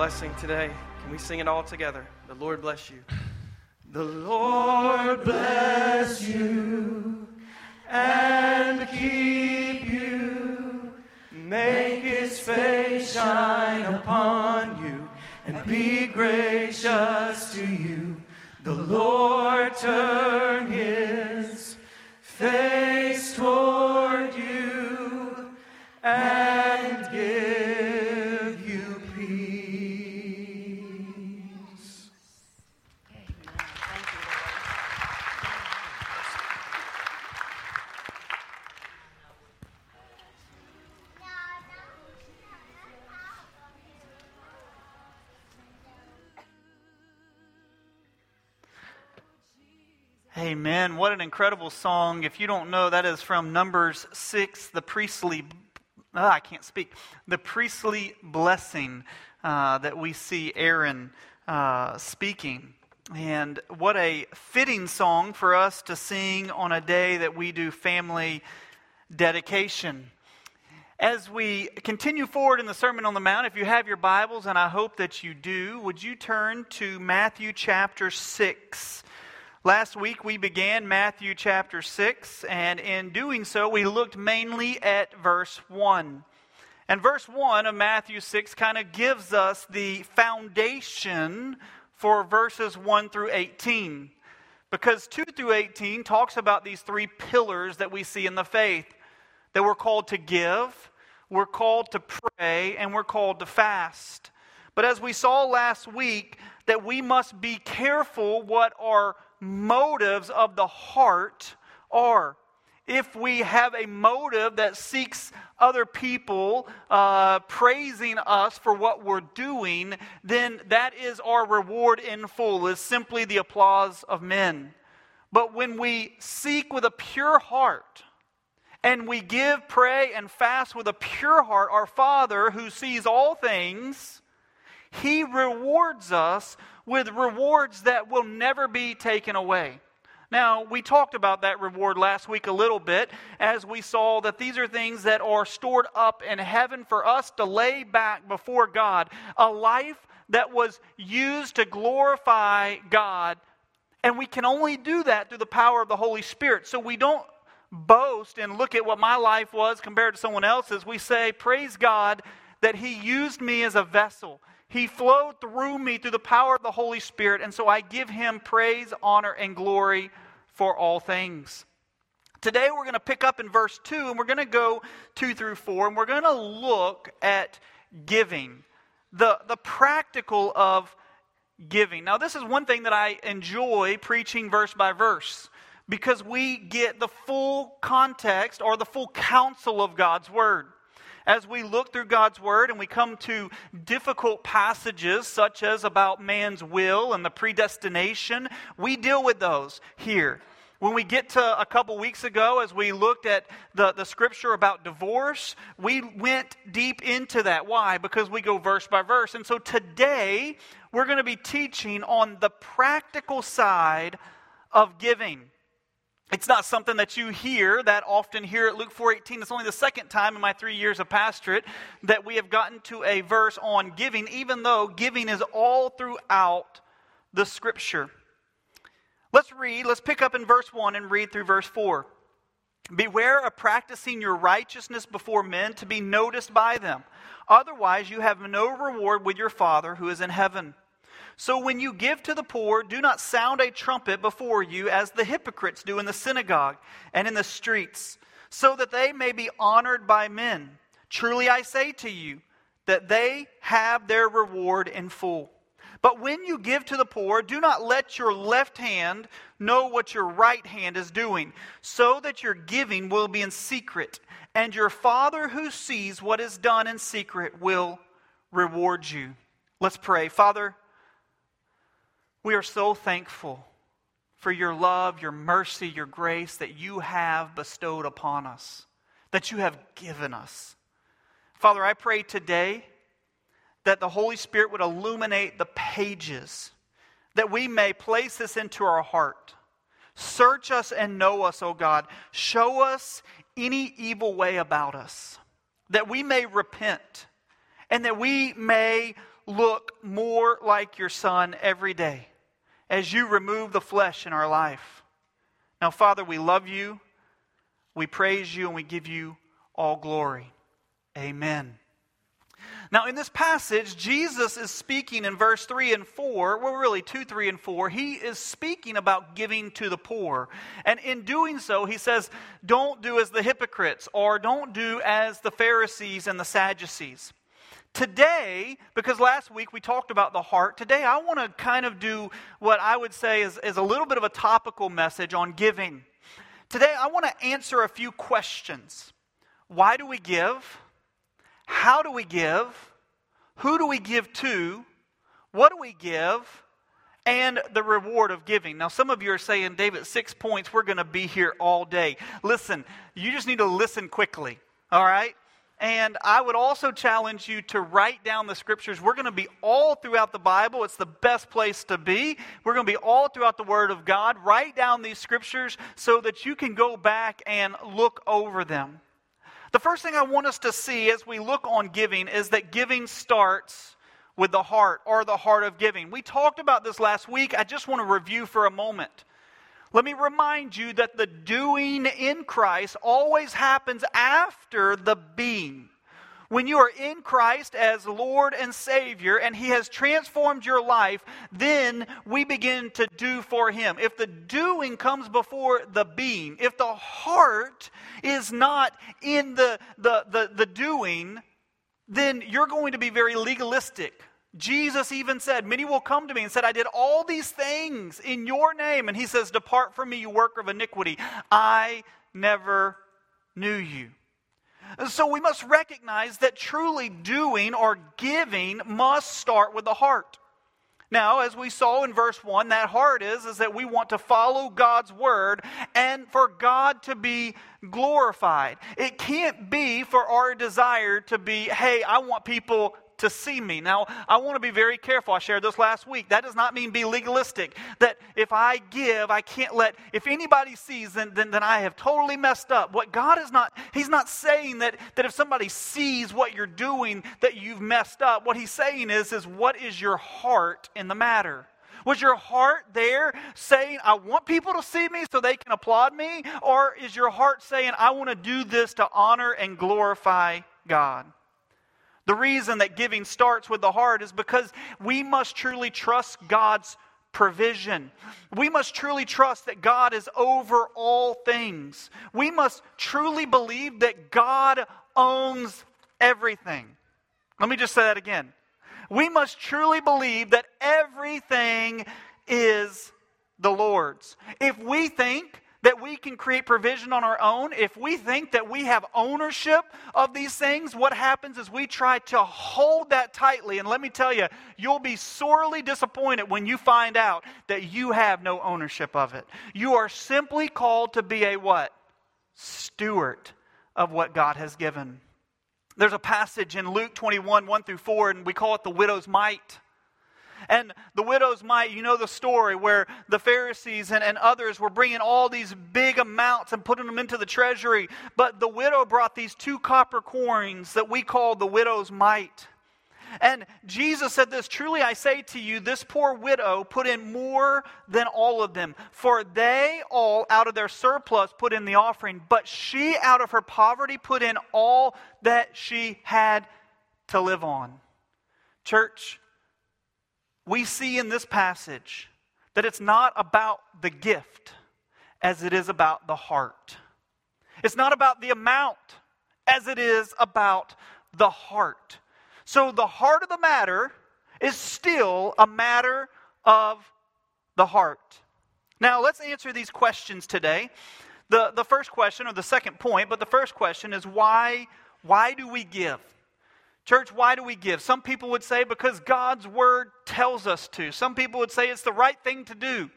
[0.00, 0.70] blessing today.
[1.02, 2.06] Can we sing it all together?
[2.26, 3.04] The Lord bless you.
[3.92, 7.28] The Lord bless you
[7.86, 10.94] and keep you.
[11.30, 15.06] Make his face shine upon you
[15.44, 18.16] and be gracious to you.
[18.64, 21.76] The Lord turn his
[22.22, 25.50] face toward you
[26.02, 26.39] and
[50.50, 50.96] Amen.
[50.96, 52.24] What an incredible song.
[52.24, 55.44] If you don't know, that is from Numbers 6, the priestly,
[56.12, 56.92] ah, I can't speak,
[57.28, 59.04] the priestly blessing
[59.44, 61.12] uh, that we see Aaron
[61.46, 62.74] uh, speaking.
[63.14, 67.70] And what a fitting song for us to sing on a day that we do
[67.70, 68.42] family
[69.14, 70.10] dedication.
[70.98, 74.46] As we continue forward in the Sermon on the Mount, if you have your Bibles,
[74.46, 79.04] and I hope that you do, would you turn to Matthew chapter 6?
[79.62, 85.14] Last week we began Matthew chapter 6, and in doing so, we looked mainly at
[85.22, 86.24] verse 1.
[86.88, 91.58] And verse 1 of Matthew 6 kind of gives us the foundation
[91.92, 94.10] for verses 1 through 18.
[94.70, 98.86] Because 2 through 18 talks about these three pillars that we see in the faith
[99.52, 100.90] that we're called to give,
[101.28, 104.30] we're called to pray, and we're called to fast.
[104.74, 110.56] But as we saw last week, that we must be careful what our motives of
[110.56, 111.56] the heart
[111.90, 112.36] are.
[112.90, 115.30] if we have a motive that seeks
[115.60, 122.26] other people uh, praising us for what we're doing, then that is our reward in
[122.26, 124.74] full, is simply the applause of men.
[125.30, 128.02] But when we seek with a pure heart,
[128.82, 133.36] and we give, pray, and fast with a pure heart, our Father who sees all
[133.36, 134.20] things,
[134.90, 136.56] He rewards us
[136.90, 139.80] with rewards that will never be taken away.
[140.32, 144.38] Now, we talked about that reward last week a little bit as we saw that
[144.38, 148.66] these are things that are stored up in heaven for us to lay back before
[148.66, 149.08] God.
[149.36, 153.38] A life that was used to glorify God.
[154.02, 156.66] And we can only do that through the power of the Holy Spirit.
[156.66, 157.24] So we don't
[157.70, 160.84] boast and look at what my life was compared to someone else's.
[160.84, 162.22] We say, Praise God
[162.62, 164.40] that He used me as a vessel.
[164.70, 168.08] He flowed through me through the power of the Holy Spirit, and so I give
[168.08, 170.12] him praise, honor, and glory
[170.52, 171.66] for all things.
[172.40, 174.80] Today we're going to pick up in verse 2, and we're going to go
[175.16, 177.58] 2 through 4, and we're going to look at
[178.06, 178.62] giving,
[179.12, 180.94] the, the practical of
[181.68, 182.04] giving.
[182.04, 185.50] Now, this is one thing that I enjoy preaching verse by verse
[185.88, 190.66] because we get the full context or the full counsel of God's Word
[191.26, 193.50] as we look through God's Word and we come to
[193.84, 200.40] difficult passages, such as about man's will and the predestination, we deal with those here.
[200.80, 203.44] When we get to a couple weeks ago, as we looked at
[203.74, 207.66] the, the scripture about divorce, we went deep into that.
[207.66, 207.98] Why?
[207.98, 209.34] Because we go verse by verse.
[209.34, 210.56] And so today,
[210.90, 214.18] we're going to be teaching on the practical side
[214.72, 215.49] of giving.
[216.32, 219.42] It's not something that you hear that often here at Luke 4:18.
[219.42, 221.64] It's only the second time in my 3 years of pastorate
[222.04, 226.80] that we have gotten to a verse on giving even though giving is all throughout
[227.32, 228.10] the scripture.
[229.32, 232.06] Let's read, let's pick up in verse 1 and read through verse 4.
[232.94, 237.04] Beware of practicing your righteousness before men to be noticed by them.
[237.48, 240.74] Otherwise, you have no reward with your Father who is in heaven.
[241.40, 245.10] So when you give to the poor, do not sound a trumpet before you as
[245.10, 246.76] the hypocrites do in the synagogue
[247.14, 248.18] and in the streets,
[248.50, 250.68] so that they may be honored by men.
[251.08, 252.42] Truly I say to you
[252.84, 255.50] that they have their reward in full.
[256.02, 259.26] But when you give to the poor, do not let your left hand
[259.58, 264.20] know what your right hand is doing, so that your giving will be in secret,
[264.54, 267.98] and your Father who sees what is done in secret will
[268.52, 269.36] reward you.
[269.80, 270.28] Let's pray.
[270.28, 270.76] Father,
[272.42, 273.64] we are so thankful
[274.36, 278.86] for your love, your mercy, your grace that you have bestowed upon us,
[279.30, 280.76] that you have given us.
[281.54, 282.84] Father, I pray today
[283.84, 286.70] that the Holy Spirit would illuminate the pages,
[287.34, 289.54] that we may place this into our heart.
[290.14, 292.06] Search us and know us, O God.
[292.30, 293.22] Show us
[293.58, 295.38] any evil way about us,
[295.90, 297.26] that we may repent,
[297.90, 299.14] and that we may
[299.46, 302.29] look more like your Son every day
[302.90, 305.02] as you remove the flesh in our life.
[305.80, 307.00] Now, Father, we love you,
[307.94, 309.36] we praise you, and we give you
[309.74, 310.52] all glory.
[311.16, 311.76] Amen.
[312.92, 317.24] Now, in this passage, Jesus is speaking in verse 3 and 4, well, really 2,
[317.24, 317.88] 3, and 4.
[317.88, 320.48] He is speaking about giving to the poor.
[320.84, 322.28] And in doing so, he says,
[322.66, 327.32] don't do as the hypocrites, or don't do as the Pharisees and the Sadducees.
[327.92, 331.98] Today, because last week we talked about the heart, today I want to kind of
[331.98, 335.52] do what I would say is, is a little bit of a topical message on
[335.52, 336.04] giving.
[336.68, 339.12] Today I want to answer a few questions.
[339.68, 340.78] Why do we give?
[341.66, 342.66] How do we give?
[343.56, 344.84] Who do we give to?
[345.52, 346.62] What do we give?
[347.26, 348.78] And the reward of giving.
[348.78, 351.84] Now, some of you are saying, David, six points, we're going to be here all
[351.84, 352.16] day.
[352.42, 352.84] Listen,
[353.14, 354.58] you just need to listen quickly,
[354.90, 355.34] all right?
[355.80, 359.00] And I would also challenge you to write down the scriptures.
[359.00, 360.84] We're going to be all throughout the Bible.
[360.84, 362.36] It's the best place to be.
[362.64, 364.36] We're going to be all throughout the Word of God.
[364.44, 369.00] Write down these scriptures so that you can go back and look over them.
[369.72, 372.72] The first thing I want us to see as we look on giving is that
[372.72, 373.96] giving starts
[374.36, 376.10] with the heart or the heart of giving.
[376.10, 377.56] We talked about this last week.
[377.56, 379.24] I just want to review for a moment.
[379.92, 385.88] Let me remind you that the doing in Christ always happens after the being.
[386.48, 391.24] When you are in Christ as Lord and Savior and He has transformed your life,
[391.52, 393.96] then we begin to do for Him.
[394.00, 397.90] If the doing comes before the being, if the heart
[398.22, 401.38] is not in the, the, the, the doing,
[402.08, 404.22] then you're going to be very legalistic
[404.56, 408.20] Jesus even said, Many will come to me and said, I did all these things
[408.20, 409.08] in your name.
[409.08, 411.18] And he says, Depart from me, you worker of iniquity.
[411.50, 412.02] I
[412.34, 412.96] never
[413.54, 414.10] knew you.
[415.08, 420.38] So we must recognize that truly doing or giving must start with the heart.
[421.12, 424.18] Now, as we saw in verse 1, that heart is, is that we want to
[424.18, 425.62] follow God's word
[425.94, 427.56] and for God to be
[427.90, 428.78] glorified.
[428.96, 433.80] It can't be for our desire to be, hey, I want people to see me.
[433.80, 435.34] Now, I want to be very careful.
[435.34, 436.28] I shared this last week.
[436.28, 437.76] That does not mean be legalistic.
[437.98, 441.96] That if I give, I can't let, if anybody sees, then, then, then I have
[441.96, 442.92] totally messed up.
[442.92, 447.22] What God is not, He's not saying that, that if somebody sees what you're doing,
[447.40, 448.44] that you've messed up.
[448.44, 451.66] What He's saying is, is what is your heart in the matter?
[452.04, 456.14] Was your heart there saying, I want people to see me so they can applaud
[456.14, 456.42] me?
[456.62, 461.26] Or is your heart saying, I want to do this to honor and glorify God?
[462.30, 464.72] The reason that giving starts with the heart is because
[465.02, 466.96] we must truly trust God's
[467.32, 468.12] provision.
[468.56, 472.08] We must truly trust that God is over all things.
[472.32, 475.84] We must truly believe that God owns
[476.20, 476.86] everything.
[477.58, 478.52] Let me just say that again.
[479.10, 482.06] We must truly believe that everything
[482.46, 483.10] is
[483.58, 484.36] the Lord's.
[484.60, 488.68] If we think that we can create provision on our own, if we think that
[488.68, 489.82] we have ownership
[490.14, 493.78] of these things, what happens is we try to hold that tightly.
[493.78, 498.12] And let me tell you, you'll be sorely disappointed when you find out that you
[498.12, 499.46] have no ownership of it.
[499.72, 501.92] You are simply called to be a what?
[502.54, 503.50] Steward
[503.96, 505.20] of what God has given.
[505.96, 509.26] There's a passage in Luke 21, 1 through 4, and we call it the widow's
[509.26, 509.78] mite.
[510.70, 514.88] And the widow's mite, you know the story where the Pharisees and, and others were
[514.88, 518.08] bringing all these big amounts and putting them into the treasury.
[518.36, 522.68] But the widow brought these two copper coins that we call the widow's mite.
[523.40, 527.82] And Jesus said this Truly I say to you, this poor widow put in more
[528.06, 532.40] than all of them, for they all out of their surplus put in the offering,
[532.48, 536.64] but she out of her poverty put in all that she had
[537.28, 537.92] to live on.
[538.84, 539.40] Church,
[540.66, 542.28] we see in this passage
[542.74, 544.72] that it's not about the gift
[545.42, 546.96] as it is about the heart.
[547.82, 548.98] It's not about the amount
[549.66, 550.94] as it is about
[551.36, 552.18] the heart.
[552.64, 554.12] So the heart of the matter
[554.60, 556.28] is still a matter
[556.64, 556.98] of
[557.76, 558.38] the heart.
[559.00, 560.90] Now, let's answer these questions today.
[561.48, 564.86] The, the first question, or the second point, but the first question is why,
[565.22, 566.20] why do we give?
[567.04, 568.00] Church, why do we give?
[568.00, 571.12] Some people would say because God's word tells us to.
[571.12, 573.10] Some people would say it's the right thing to do.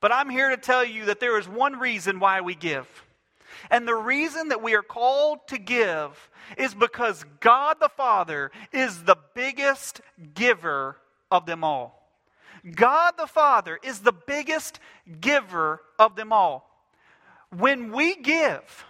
[0.00, 2.86] But I'm here to tell you that there is one reason why we give.
[3.70, 9.02] And the reason that we are called to give is because God the Father is
[9.04, 10.00] the biggest
[10.34, 10.96] giver
[11.30, 11.96] of them all.
[12.74, 14.78] God the Father is the biggest
[15.20, 16.70] giver of them all.
[17.56, 18.84] When we give,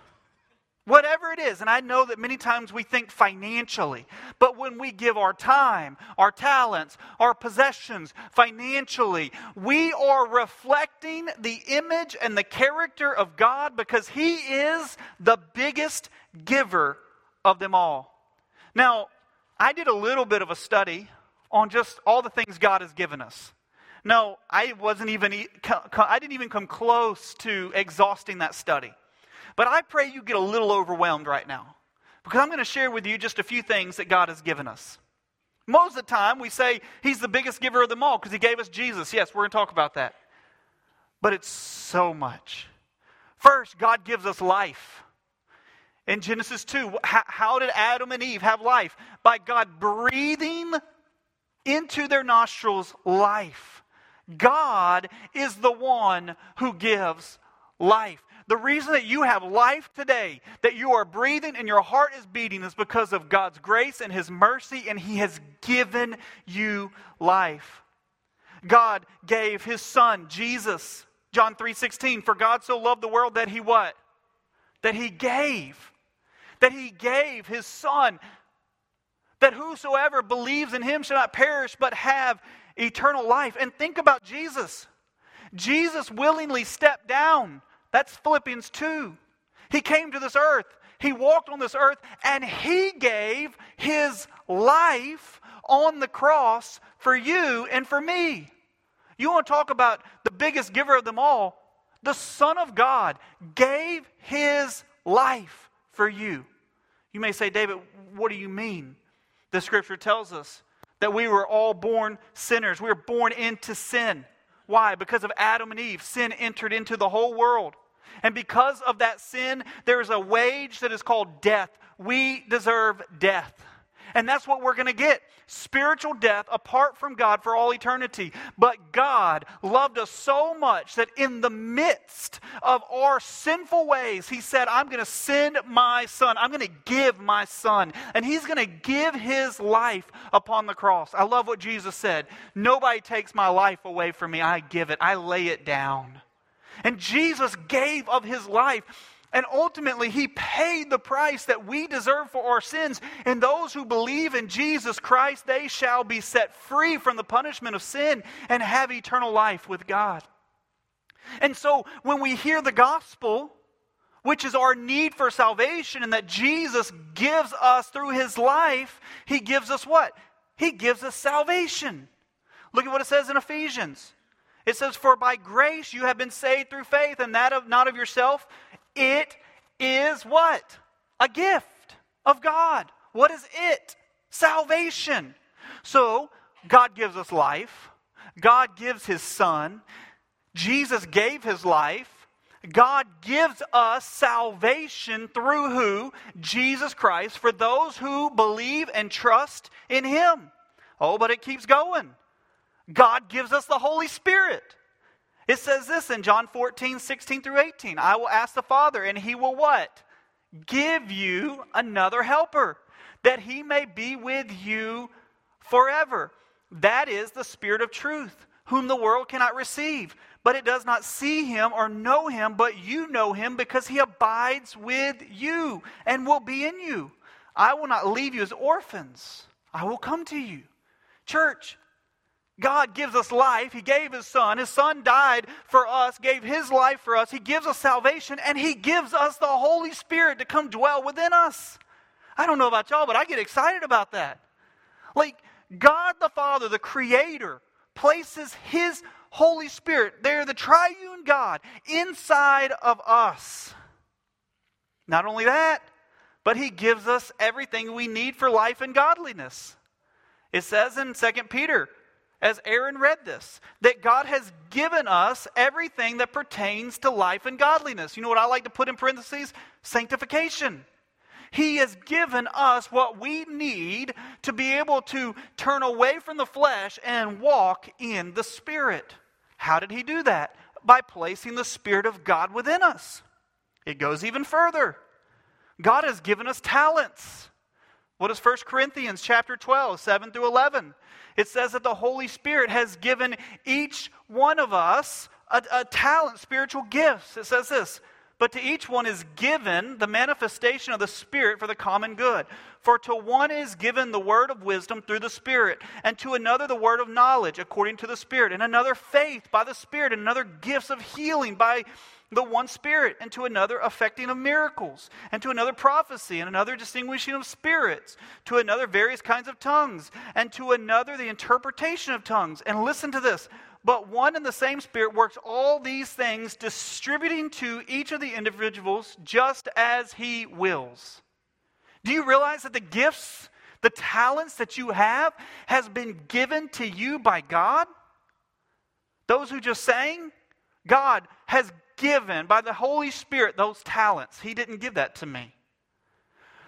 [0.87, 4.07] Whatever it is, and I know that many times we think financially,
[4.39, 11.59] but when we give our time, our talents, our possessions financially, we are reflecting the
[11.67, 16.09] image and the character of God because He is the biggest
[16.45, 16.99] giver
[17.45, 18.17] of them all.
[18.73, 19.09] Now,
[19.59, 21.09] I did a little bit of a study
[21.51, 23.53] on just all the things God has given us.
[24.05, 28.93] No, I wasn't even I didn't even come close to exhausting that study.
[29.57, 31.77] But I pray you get a little overwhelmed right now
[32.25, 34.69] because I'm going to share with you just a few things that God has given
[34.69, 34.99] us.
[35.67, 38.39] Most of the time, we say He's the biggest giver of them all because He
[38.39, 39.13] gave us Jesus.
[39.13, 40.15] Yes, we're going to talk about that.
[41.23, 42.67] But it's so much.
[43.39, 45.03] First, God gives us life.
[46.07, 48.97] In Genesis 2, how did Adam and Eve have life?
[49.25, 50.73] By God breathing
[51.65, 53.83] into their nostrils life.
[54.37, 57.39] God is the one who gives
[57.79, 58.23] life.
[58.49, 62.27] The reason that you have life today, that you are breathing and your heart is
[62.27, 66.17] beating, is because of God's grace and His mercy, and He has given
[66.47, 67.83] you life.
[68.67, 73.61] God gave His Son, Jesus, John 3:16, for God so loved the world that He
[73.61, 73.95] what?
[74.83, 75.93] That He gave.
[76.61, 78.21] That He gave His Son.
[79.41, 82.41] That whosoever believes in Him shall not perish, but have
[82.77, 83.57] eternal life.
[83.59, 84.87] And think about Jesus.
[85.53, 87.61] Jesus willingly stepped down
[87.97, 89.17] that's Philippians 2.
[89.71, 90.67] He came to this earth,
[90.99, 97.67] he walked on this earth, and he gave his life on the cross for you
[97.73, 98.51] and for me.
[99.17, 101.57] You want to talk about the biggest giver of them all?
[102.03, 103.19] The Son of God
[103.55, 106.45] gave his life for you.
[107.15, 107.79] You may say, David,
[108.15, 108.97] what do you mean?
[109.53, 110.63] The scripture tells us
[111.01, 112.79] that we were all born sinners.
[112.79, 114.27] We were born into sin.
[114.67, 114.97] Why?
[114.97, 116.03] Because of Adam and Eve.
[116.03, 117.75] Sin entered into the whole world.
[118.23, 121.71] And because of that sin, there is a wage that is called death.
[121.99, 123.53] We deserve death.
[124.15, 128.33] And that's what we're going to get spiritual death apart from God for all eternity.
[128.59, 134.41] But God loved us so much that in the midst of our sinful ways, He
[134.41, 136.37] said, I'm going to send my Son.
[136.39, 137.93] I'm going to give my Son.
[138.15, 141.13] And He's going to give His life upon the cross.
[141.15, 144.41] I love what Jesus said Nobody takes my life away from me.
[144.41, 146.21] I give it, I lay it down.
[146.85, 148.85] And Jesus gave of His life
[149.37, 153.03] and ultimately, he paid the price that we deserve for our sins.
[153.27, 157.77] And those who believe in Jesus Christ, they shall be set free from the punishment
[157.77, 160.23] of sin and have eternal life with God.
[161.43, 163.53] And so, when we hear the gospel,
[164.23, 169.41] which is our need for salvation, and that Jesus gives us through his life, he
[169.41, 170.17] gives us what?
[170.57, 172.09] He gives us salvation.
[172.73, 174.15] Look at what it says in Ephesians.
[174.67, 177.89] It says, For by grace you have been saved through faith, and that of not
[177.89, 178.47] of yourself.
[178.95, 179.37] It
[179.79, 180.79] is what?
[181.21, 182.91] A gift of God.
[183.13, 183.97] What is it?
[184.31, 185.35] Salvation.
[185.83, 186.31] So,
[186.69, 187.91] God gives us life.
[188.41, 189.83] God gives his son.
[190.55, 192.11] Jesus gave his life.
[192.73, 196.13] God gives us salvation through who?
[196.41, 200.51] Jesus Christ, for those who believe and trust in him.
[201.01, 202.11] Oh, but it keeps going.
[202.93, 204.63] God gives us the Holy Spirit.
[205.49, 207.99] It says this in John 14, 16 through 18.
[207.99, 210.03] I will ask the Father, and he will what?
[210.67, 212.79] Give you another helper,
[213.23, 215.11] that he may be with you
[215.61, 216.33] forever.
[216.71, 220.15] That is the Spirit of truth, whom the world cannot receive.
[220.43, 223.99] But it does not see him or know him, but you know him because he
[223.99, 227.11] abides with you and will be in you.
[227.55, 230.63] I will not leave you as orphans, I will come to you.
[231.25, 231.77] Church,
[232.59, 233.73] God gives us life.
[233.73, 234.59] He gave His Son.
[234.59, 237.31] His Son died for us, gave His life for us.
[237.31, 241.33] He gives us salvation, and He gives us the Holy Spirit to come dwell within
[241.33, 241.79] us.
[242.37, 244.41] I don't know about y'all, but I get excited about that.
[245.15, 245.37] Like,
[245.79, 247.61] God the Father, the Creator,
[247.95, 253.75] places His Holy Spirit, there, the triune God, inside of us.
[255.07, 255.83] Not only that,
[256.43, 259.77] but He gives us everything we need for life and godliness.
[260.53, 261.89] It says in 2 Peter
[262.43, 267.59] as Aaron read this, that God has given us everything that pertains to life and
[267.59, 268.17] godliness.
[268.17, 269.55] You know what I like to put in parentheses?
[269.83, 270.85] Sanctification.
[271.51, 274.13] He has given us what we need
[274.43, 279.15] to be able to turn away from the flesh and walk in the Spirit.
[279.57, 280.55] How did He do that?
[280.85, 283.23] By placing the Spirit of God within us.
[283.87, 284.97] It goes even further.
[285.81, 287.49] God has given us talents.
[288.19, 290.95] What is 1 Corinthians chapter 12, 7 through 11?
[291.37, 296.39] It says that the Holy Spirit has given each one of us a, a talent,
[296.39, 297.37] spiritual gifts.
[297.37, 298.01] It says this
[298.39, 302.47] but to each one is given the manifestation of the Spirit for the common good.
[302.81, 306.67] For to one is given the word of wisdom through the Spirit, and to another
[306.67, 310.21] the word of knowledge according to the Spirit, and another faith by the Spirit, and
[310.21, 311.85] another gifts of healing by
[312.33, 316.75] the one Spirit, and to another affecting of miracles, and to another prophecy, and another
[316.75, 318.17] distinguishing of spirits,
[318.47, 322.63] to another various kinds of tongues, and to another the interpretation of tongues.
[322.67, 323.49] And listen to this.
[323.85, 328.35] But one and the same Spirit works all these things, distributing to each of the
[328.35, 331.23] individuals just as He wills.
[332.03, 333.49] Do you realize that the gifts,
[333.83, 335.33] the talents that you have,
[335.67, 337.87] has been given to you by God?
[339.29, 340.33] Those who just sang,
[340.89, 344.41] God has given by the Holy Spirit those talents.
[344.41, 345.55] He didn't give that to me.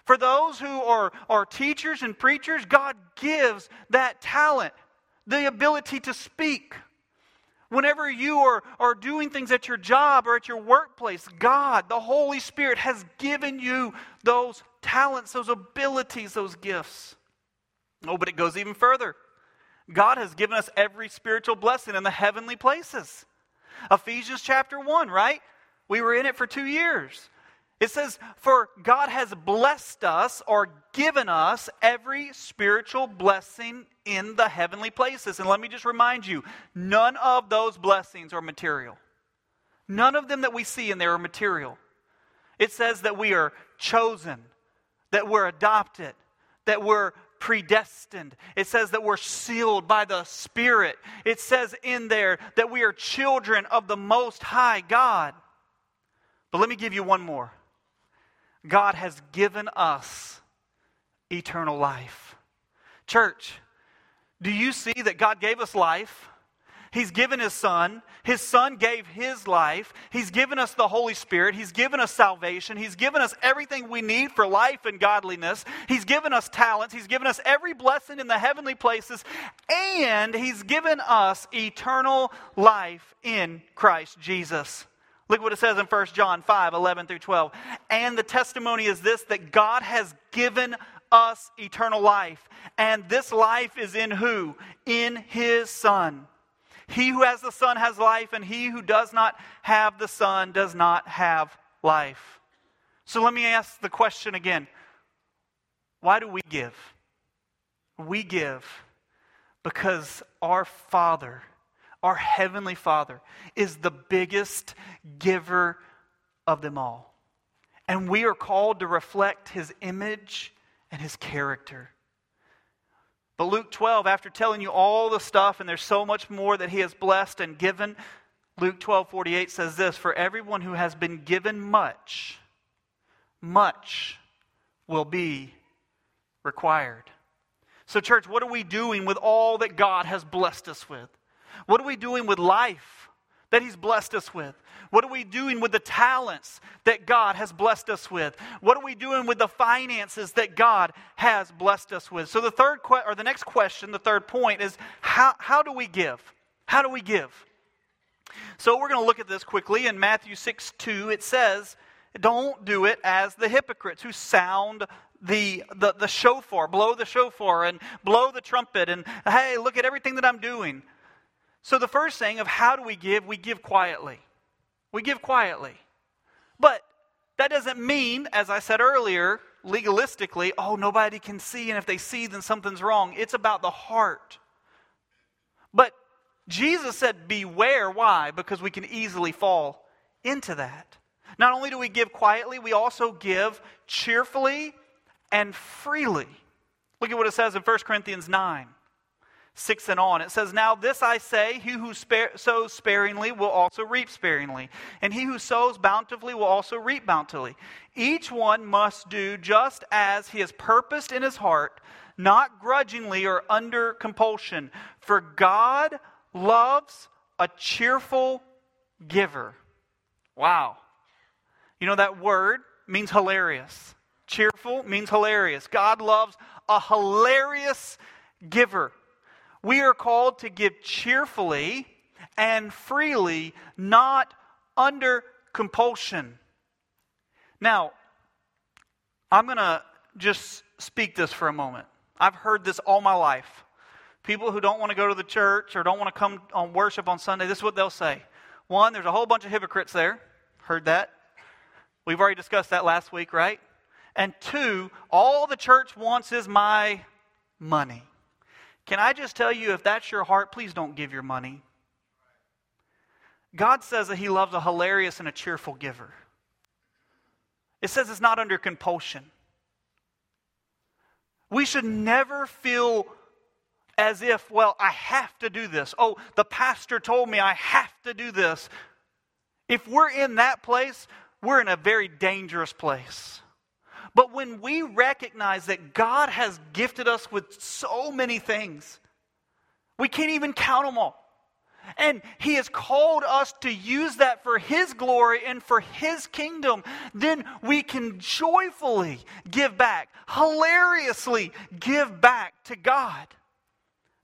[0.05, 4.73] For those who are, are teachers and preachers, God gives that talent,
[5.27, 6.75] the ability to speak.
[7.69, 12.01] Whenever you are, are doing things at your job or at your workplace, God, the
[12.01, 13.93] Holy Spirit, has given you
[14.25, 17.15] those talents, those abilities, those gifts.
[18.07, 19.15] Oh, but it goes even further.
[19.93, 23.27] God has given us every spiritual blessing in the heavenly places.
[23.91, 25.41] Ephesians chapter 1, right?
[25.89, 27.31] We were in it for two years.
[27.81, 34.49] It says, For God has blessed us or given us every spiritual blessing in the
[34.49, 35.39] heavenly places.
[35.39, 36.43] And let me just remind you
[36.75, 38.99] none of those blessings are material.
[39.87, 41.79] None of them that we see in there are material.
[42.59, 44.41] It says that we are chosen,
[45.13, 46.15] that we're adopted,
[46.67, 48.37] that we're predestined.
[48.57, 50.97] It says that we're sealed by the Spirit.
[51.25, 55.35] It says in there that we are children of the Most High God.
[56.51, 57.53] But let me give you one more
[58.67, 60.41] God has given us
[61.31, 62.37] eternal life.
[63.07, 63.61] Church,
[64.41, 66.29] do you see that God gave us life?
[66.91, 68.03] He's given His Son.
[68.23, 69.93] His Son gave His life.
[70.11, 71.55] He's given us the Holy Spirit.
[71.55, 72.77] He's given us salvation.
[72.77, 75.65] He's given us everything we need for life and godliness.
[75.89, 76.95] He's given us talents.
[76.95, 79.25] He's given us every blessing in the heavenly places.
[79.71, 84.87] And He's given us eternal life in Christ Jesus.
[85.29, 87.53] Look what it says in 1 John 5 11 through 12.
[87.91, 90.75] And the testimony is this that God has given
[91.13, 92.49] us eternal life.
[92.77, 94.55] And this life is in who?
[94.87, 96.27] In His Son.
[96.89, 100.53] He who has the Son has life, and he who does not have the Son
[100.53, 102.41] does not have life.
[103.05, 104.67] So let me ask the question again
[106.01, 106.75] why do we give?
[107.99, 108.65] We give
[109.63, 111.43] because our Father,
[112.03, 113.21] our Heavenly Father,
[113.57, 114.75] is the biggest
[115.19, 115.79] giver
[116.47, 117.15] of them all.
[117.89, 120.55] And we are called to reflect His image
[120.91, 121.91] and His character.
[123.39, 126.71] But Luke 12, after telling you all the stuff, and there's so much more that
[126.71, 127.97] he has blessed and given,
[128.61, 132.39] Luke 12, 48 says this For everyone who has been given much,
[133.41, 134.19] much
[134.89, 135.55] will be
[136.45, 137.05] required.
[137.87, 141.09] So, church, what are we doing with all that God has blessed us with?
[141.67, 143.09] What are we doing with life
[143.51, 144.55] that He's blessed us with?
[144.91, 148.37] What are we doing with the talents that God has blessed us with?
[148.61, 152.29] What are we doing with the finances that God has blessed us with?
[152.29, 155.73] So the third que- or the next question, the third point is how, how do
[155.73, 156.23] we give?
[156.67, 157.31] How do we give?
[158.59, 161.11] So we're going to look at this quickly in Matthew 6 2.
[161.11, 161.77] It says,
[162.19, 164.85] Don't do it as the hypocrites who sound
[165.21, 169.85] the, the, the shofar, blow the shofar and blow the trumpet, and hey, look at
[169.85, 170.83] everything that I'm doing.
[171.63, 173.27] So the first thing of how do we give?
[173.27, 174.21] We give quietly.
[174.93, 175.75] We give quietly.
[176.59, 176.83] But
[177.37, 181.99] that doesn't mean, as I said earlier, legalistically, oh, nobody can see, and if they
[181.99, 183.15] see, then something's wrong.
[183.17, 184.39] It's about the heart.
[185.73, 185.93] But
[186.49, 187.91] Jesus said, beware.
[187.91, 188.31] Why?
[188.31, 189.85] Because we can easily fall
[190.25, 190.97] into that.
[191.39, 194.75] Not only do we give quietly, we also give cheerfully
[195.31, 196.27] and freely.
[197.01, 198.67] Look at what it says in 1 Corinthians 9.
[199.59, 200.21] 6 and on.
[200.21, 204.71] It says, Now this I say, he who spare, sows sparingly will also reap sparingly,
[205.03, 207.57] and he who sows bountifully will also reap bountifully.
[207.95, 211.81] Each one must do just as he has purposed in his heart,
[212.17, 214.71] not grudgingly or under compulsion.
[215.01, 215.99] For God
[216.33, 218.43] loves a cheerful
[219.07, 219.55] giver.
[220.37, 220.77] Wow.
[221.81, 223.95] You know that word means hilarious.
[224.27, 225.67] Cheerful means hilarious.
[225.67, 226.37] God loves
[226.69, 227.99] a hilarious
[228.49, 228.93] giver.
[229.63, 231.87] We are called to give cheerfully
[232.37, 234.33] and freely, not
[234.77, 236.39] under compulsion.
[237.61, 237.93] Now,
[239.31, 239.83] I'm going to
[240.17, 241.87] just speak this for a moment.
[242.19, 243.65] I've heard this all my life.
[244.23, 246.73] People who don't want to go to the church or don't want to come on
[246.73, 248.23] worship on Sunday, this is what they'll say.
[248.69, 250.21] One, there's a whole bunch of hypocrites there.
[250.59, 251.11] Heard that.
[252.07, 253.61] We've already discussed that last week, right?
[254.15, 257.03] And two, all the church wants is my
[257.59, 258.03] money.
[258.89, 261.61] Can I just tell you, if that's your heart, please don't give your money.
[263.55, 266.15] God says that He loves a hilarious and a cheerful giver.
[267.83, 269.31] It says it's not under compulsion.
[271.51, 273.07] We should never feel
[273.99, 275.95] as if, well, I have to do this.
[275.99, 278.71] Oh, the pastor told me I have to do this.
[279.69, 281.07] If we're in that place,
[281.43, 283.43] we're in a very dangerous place.
[284.19, 288.99] But when we recognize that God has gifted us with so many things,
[289.97, 291.25] we can't even count them all.
[291.97, 296.83] And He has called us to use that for His glory and for His kingdom.
[297.15, 303.29] Then we can joyfully give back, hilariously give back to God.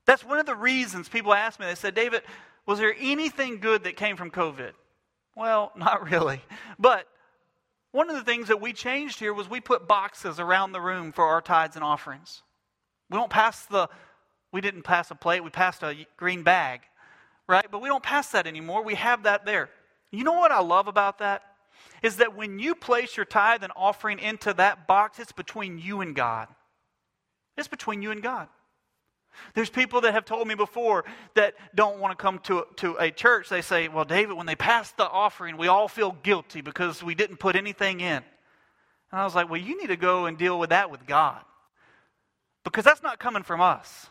[0.05, 1.67] That's one of the reasons people ask me.
[1.67, 2.23] They said, David,
[2.65, 4.73] was there anything good that came from COVID?
[5.37, 6.41] Well, not really.
[6.77, 7.07] But
[7.95, 11.13] one of the things that we changed here was we put boxes around the room
[11.13, 12.43] for our tithes and offerings.
[13.09, 13.87] We don't pass the,
[14.51, 16.81] we didn't pass a plate, we passed a green bag,
[17.47, 17.65] right?
[17.71, 18.83] But we don't pass that anymore.
[18.83, 19.69] We have that there.
[20.11, 21.43] You know what I love about that?
[22.03, 26.01] Is that when you place your tithe and offering into that box, it's between you
[26.01, 26.49] and God.
[27.57, 28.49] It's between you and God.
[29.53, 31.05] There's people that have told me before
[31.35, 33.49] that don't want to come to, to a church.
[33.49, 37.15] They say, Well, David, when they pass the offering, we all feel guilty because we
[37.15, 38.23] didn't put anything in.
[39.11, 41.41] And I was like, Well, you need to go and deal with that with God
[42.63, 44.07] because that's not coming from us.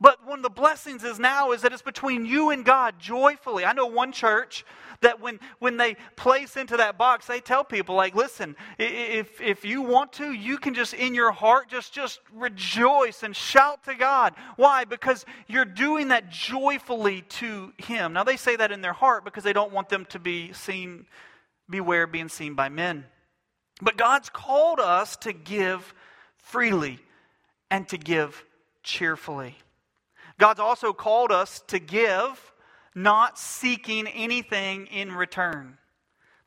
[0.00, 3.64] But one of the blessings is now is that it's between you and God joyfully.
[3.64, 4.64] I know one church
[5.00, 9.64] that when, when they place into that box, they tell people, like, listen, if, if
[9.64, 13.94] you want to, you can just in your heart just, just rejoice and shout to
[13.94, 14.34] God.
[14.56, 14.84] Why?
[14.84, 18.12] Because you're doing that joyfully to Him.
[18.12, 21.06] Now, they say that in their heart because they don't want them to be seen,
[21.68, 23.04] beware being seen by men.
[23.80, 25.94] But God's called us to give
[26.36, 26.98] freely
[27.70, 28.44] and to give
[28.82, 29.56] cheerfully.
[30.38, 32.52] God's also called us to give,
[32.94, 35.78] not seeking anything in return.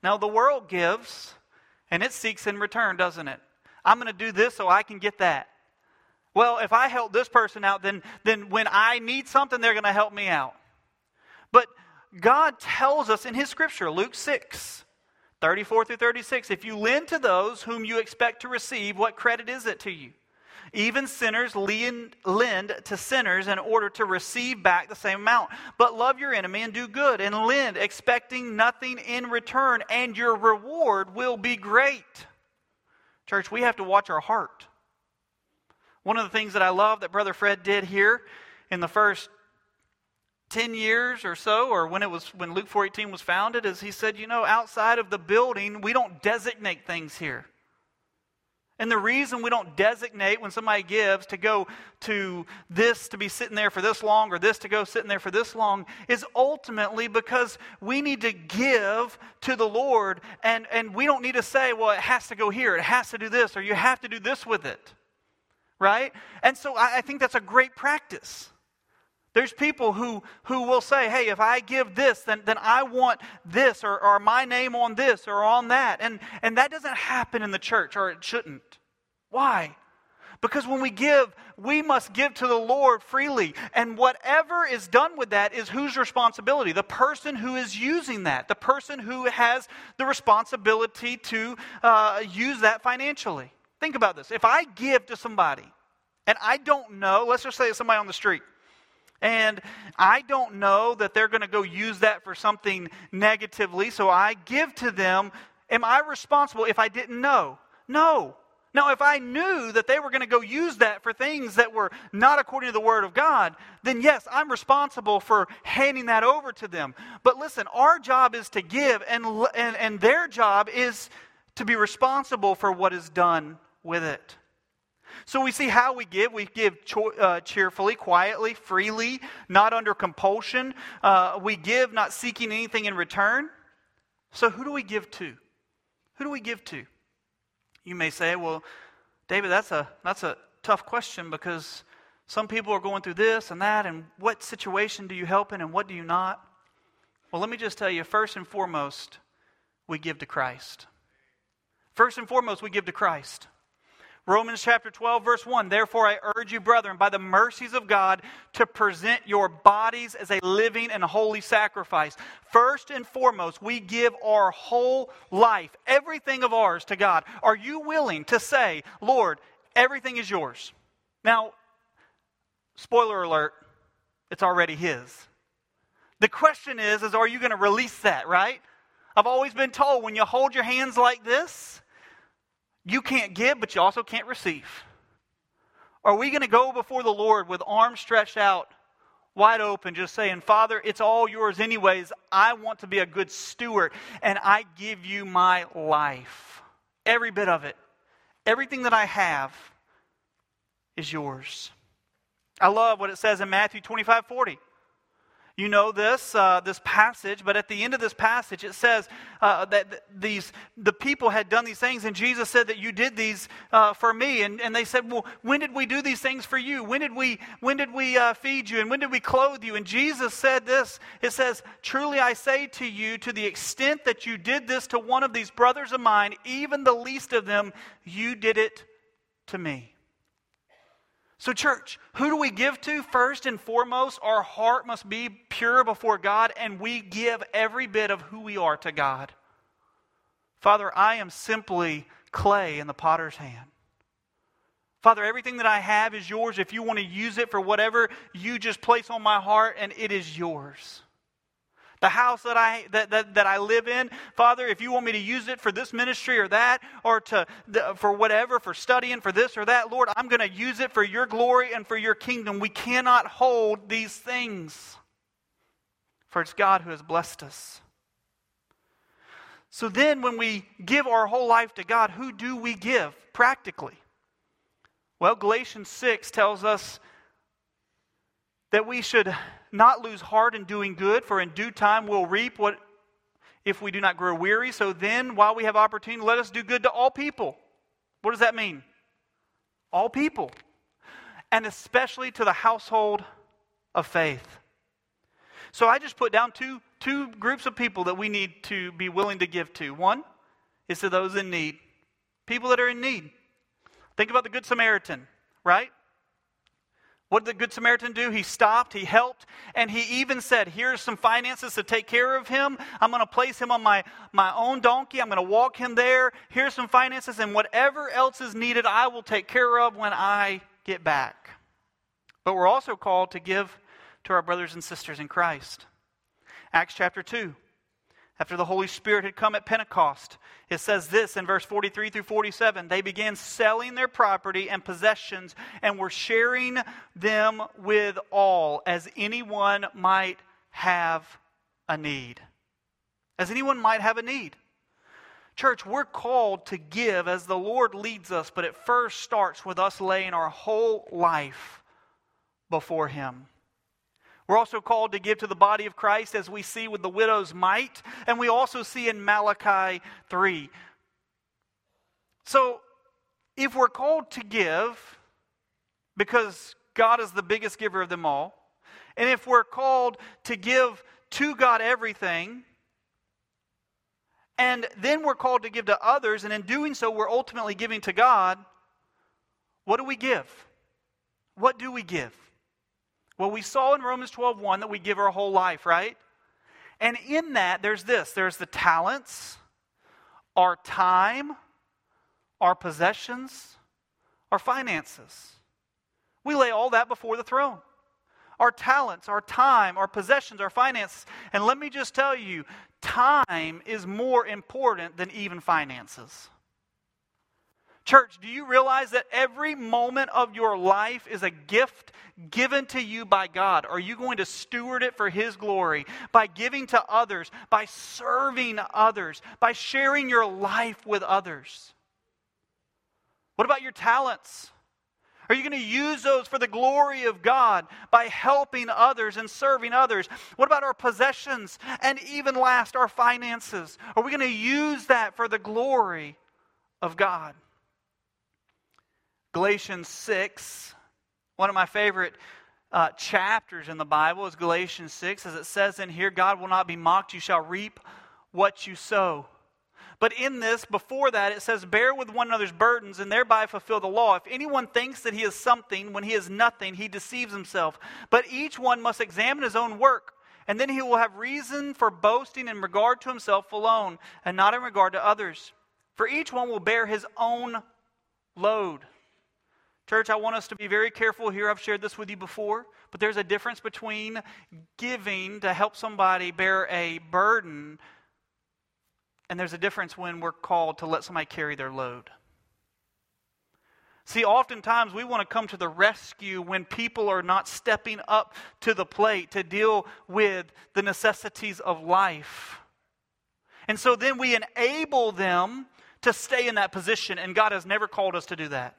[0.02, 1.34] Now, the world gives,
[1.89, 3.39] and it seeks in return, doesn't it?
[3.84, 5.48] I'm going to do this so I can get that.
[6.34, 9.84] Well, if I help this person out, then, then when I need something, they're going
[9.84, 10.54] to help me out.
[11.52, 11.68] But
[12.20, 14.86] God tells us in His scripture, Luke 6,
[15.42, 19.50] 34 through 36, if you lend to those whom you expect to receive, what credit
[19.50, 20.12] is it to you?
[20.74, 25.49] Even sinners lend, to sinners in order to receive back the same amount.
[25.78, 30.36] But love your enemy and do good and lend, expecting nothing in return, and your
[30.36, 32.26] reward will be great.
[33.26, 34.67] Church, we have to watch our heart.
[36.03, 38.22] One of the things that I love that Brother Fred did here
[38.72, 39.30] in the first
[40.51, 43.91] 10 years or so or when it was when Luke 4:18 was founded is he
[43.91, 47.45] said, you know, outside of the building, we don't designate things here.
[48.82, 51.67] And the reason we don't designate when somebody gives to go
[51.99, 55.19] to this to be sitting there for this long or this to go sitting there
[55.19, 60.95] for this long is ultimately because we need to give to the Lord and, and
[60.95, 63.29] we don't need to say, well, it has to go here, it has to do
[63.29, 64.95] this, or you have to do this with it.
[65.77, 66.11] Right?
[66.41, 68.51] And so I, I think that's a great practice.
[69.34, 73.21] There's people who, who will say, hey, if I give this, then, then I want
[73.45, 76.01] this, or, or my name on this, or on that.
[76.01, 78.79] And, and that doesn't happen in the church, or it shouldn't.
[79.29, 79.77] Why?
[80.41, 83.53] Because when we give, we must give to the Lord freely.
[83.73, 86.71] And whatever is done with that is whose responsibility?
[86.71, 89.67] The person who is using that, the person who has
[89.97, 93.53] the responsibility to uh, use that financially.
[93.79, 94.32] Think about this.
[94.32, 95.71] If I give to somebody
[96.27, 98.41] and I don't know, let's just say it's somebody on the street,
[99.22, 99.61] and
[99.97, 104.34] I don't know that they're going to go use that for something negatively, so I
[104.45, 105.32] give to them.
[105.69, 107.59] Am I responsible if I didn't know?
[107.88, 108.36] No.
[108.74, 111.74] Now, if I knew that they were going to go use that for things that
[111.74, 116.24] were not according to the Word of God, then yes, I'm responsible for handing that
[116.24, 116.95] over to them.
[117.24, 121.09] But listen, our job is to give, and, and, and their job is
[121.55, 124.38] to be responsible for what is done with it.
[125.32, 126.34] So we see how we give.
[126.34, 130.73] We give cho- uh, cheerfully, quietly, freely, not under compulsion.
[131.01, 133.49] Uh, we give not seeking anything in return.
[134.34, 135.38] So who do we give to?
[136.15, 136.86] Who do we give to?
[137.86, 138.61] You may say, well,
[139.29, 141.86] David, that's a, that's a tough question because
[142.27, 145.61] some people are going through this and that, and what situation do you help in
[145.61, 146.45] and what do you not?
[147.32, 149.19] Well, let me just tell you first and foremost,
[149.88, 150.88] we give to Christ.
[151.93, 153.47] First and foremost, we give to Christ.
[154.28, 158.22] Romans chapter 12, verse 1 Therefore, I urge you, brethren, by the mercies of God,
[158.53, 162.15] to present your bodies as a living and holy sacrifice.
[162.51, 167.24] First and foremost, we give our whole life, everything of ours, to God.
[167.41, 169.39] Are you willing to say, Lord,
[169.76, 170.72] everything is yours?
[171.24, 171.53] Now,
[172.76, 173.53] spoiler alert,
[174.30, 175.28] it's already His.
[176.19, 178.61] The question is, is are you going to release that, right?
[179.15, 181.82] I've always been told when you hold your hands like this,
[182.86, 184.65] you can't give, but you also can't receive.
[186.03, 188.69] Are we going to go before the Lord with arms stretched out,
[189.36, 192.11] wide open, just saying, Father, it's all yours anyways.
[192.32, 193.91] I want to be a good steward,
[194.23, 196.61] and I give you my life.
[197.05, 197.75] Every bit of it.
[198.45, 199.55] Everything that I have
[200.97, 201.71] is yours.
[202.59, 204.59] I love what it says in Matthew 25 40.
[205.58, 209.10] You know this, uh, this passage, but at the end of this passage, it says
[209.41, 213.18] uh, that these, the people had done these things, and Jesus said that you did
[213.18, 214.43] these uh, for me.
[214.43, 216.84] And, and they said, Well, when did we do these things for you?
[216.84, 218.80] When did we, when did we uh, feed you?
[218.80, 219.76] And when did we clothe you?
[219.76, 224.26] And Jesus said this It says, Truly I say to you, to the extent that
[224.26, 227.74] you did this to one of these brothers of mine, even the least of them,
[228.04, 228.86] you did it
[229.47, 229.95] to me.
[231.42, 233.02] So, church, who do we give to?
[233.02, 238.12] First and foremost, our heart must be pure before God, and we give every bit
[238.12, 239.32] of who we are to God.
[240.60, 243.72] Father, I am simply clay in the potter's hand.
[245.02, 246.60] Father, everything that I have is yours.
[246.60, 249.92] If you want to use it for whatever you just place on my heart, and
[249.98, 251.02] it is yours.
[252.02, 255.12] The house that I, that, that, that I live in, Father, if you want me
[255.12, 257.45] to use it for this ministry or that, or to,
[257.95, 261.04] for whatever, for studying, for this or that, Lord, I'm going to use it for
[261.04, 262.60] your glory and for your kingdom.
[262.60, 264.97] We cannot hold these things,
[266.28, 267.82] for it's God who has blessed us.
[269.70, 273.93] So then, when we give our whole life to God, who do we give practically?
[275.20, 276.99] Well, Galatians 6 tells us
[278.72, 279.34] that we should
[279.72, 282.78] not lose heart in doing good, for in due time we'll reap what
[283.63, 284.72] if we do not grow weary.
[284.72, 287.57] So then, while we have opportunity, let us do good to all people.
[288.22, 288.84] What does that mean?
[289.93, 290.51] All people.
[291.51, 293.24] And especially to the household
[293.93, 294.47] of faith.
[295.72, 299.09] So I just put down two, two groups of people that we need to be
[299.09, 299.93] willing to give to.
[299.93, 300.24] One
[300.89, 301.78] is to those in need,
[302.45, 303.32] people that are in need.
[304.17, 305.28] Think about the Good Samaritan,
[305.63, 305.89] right?
[307.32, 308.29] What did the Good Samaritan do?
[308.29, 312.49] He stopped, he helped, and he even said, Here's some finances to take care of
[312.49, 312.77] him.
[312.99, 314.03] I'm going to place him on my,
[314.34, 315.21] my own donkey.
[315.21, 316.34] I'm going to walk him there.
[316.49, 320.59] Here's some finances, and whatever else is needed, I will take care of when I
[320.84, 321.51] get back.
[322.43, 323.79] But we're also called to give
[324.25, 325.86] to our brothers and sisters in Christ.
[326.73, 327.55] Acts chapter 2
[328.42, 330.39] after the Holy Spirit had come at Pentecost.
[330.68, 335.54] It says this in verse 43 through 47 they began selling their property and possessions
[335.84, 336.80] and were sharing
[337.16, 340.39] them with all, as anyone might
[340.72, 341.24] have
[341.88, 342.42] a need.
[343.38, 344.56] As anyone might have a need.
[345.56, 349.78] Church, we're called to give as the Lord leads us, but it first starts with
[349.78, 351.84] us laying our whole life
[352.72, 353.46] before Him.
[354.52, 357.08] We're also called to give to the body of Christ as we see with the
[357.08, 360.70] widow's mite, and we also see in Malachi 3.
[362.43, 362.82] So,
[363.56, 365.18] if we're called to give,
[366.18, 368.54] because God is the biggest giver of them all,
[369.16, 372.66] and if we're called to give to God everything,
[374.58, 378.02] and then we're called to give to others, and in doing so, we're ultimately giving
[378.02, 378.58] to God,
[379.86, 380.68] what do we give?
[381.56, 382.36] What do we give?
[383.42, 386.16] Well, we saw in Romans 12:1 that we give our whole life, right?
[387.00, 389.58] And in that, there's this there's the talents,
[390.56, 391.58] our time,
[392.62, 393.78] our possessions,
[394.52, 395.54] our finances.
[396.44, 397.80] We lay all that before the throne.
[398.60, 401.26] Our talents, our time, our possessions, our finances.
[401.52, 402.64] And let me just tell you,
[403.02, 406.52] time is more important than even finances.
[408.04, 412.12] Church, do you realize that every moment of your life is a gift
[412.49, 413.86] given to you by God?
[413.86, 418.80] Are you going to steward it for His glory by giving to others, by serving
[418.93, 421.93] others, by sharing your life with others?
[423.56, 424.72] What about your talents?
[425.47, 429.49] Are you going to use those for the glory of God by helping others and
[429.49, 430.28] serving others?
[430.56, 433.97] What about our possessions and even last, our finances?
[434.16, 436.38] Are we going to use that for the glory
[437.02, 437.54] of God?
[439.54, 440.95] Galatians 6,
[441.58, 442.34] one of my favorite
[442.93, 446.70] uh, chapters in the Bible is Galatians 6, as it says in here, God will
[446.70, 447.99] not be mocked, you shall reap
[448.54, 449.45] what you sow.
[450.20, 453.99] But in this, before that, it says, Bear with one another's burdens and thereby fulfill
[453.99, 454.36] the law.
[454.36, 457.99] If anyone thinks that he is something when he is nothing, he deceives himself.
[458.30, 460.34] But each one must examine his own work,
[460.66, 464.74] and then he will have reason for boasting in regard to himself alone, and not
[464.74, 465.74] in regard to others.
[466.16, 467.84] For each one will bear his own
[468.56, 469.02] load.
[470.12, 471.70] Church, I want us to be very careful here.
[471.70, 474.41] I've shared this with you before, but there's a difference between
[474.97, 477.97] giving to help somebody bear a burden,
[479.49, 482.30] and there's a difference when we're called to let somebody carry their load.
[484.26, 488.53] See, oftentimes we want to come to the rescue when people are not stepping up
[488.82, 492.80] to the plate to deal with the necessities of life.
[493.88, 495.86] And so then we enable them
[496.24, 498.97] to stay in that position, and God has never called us to do that.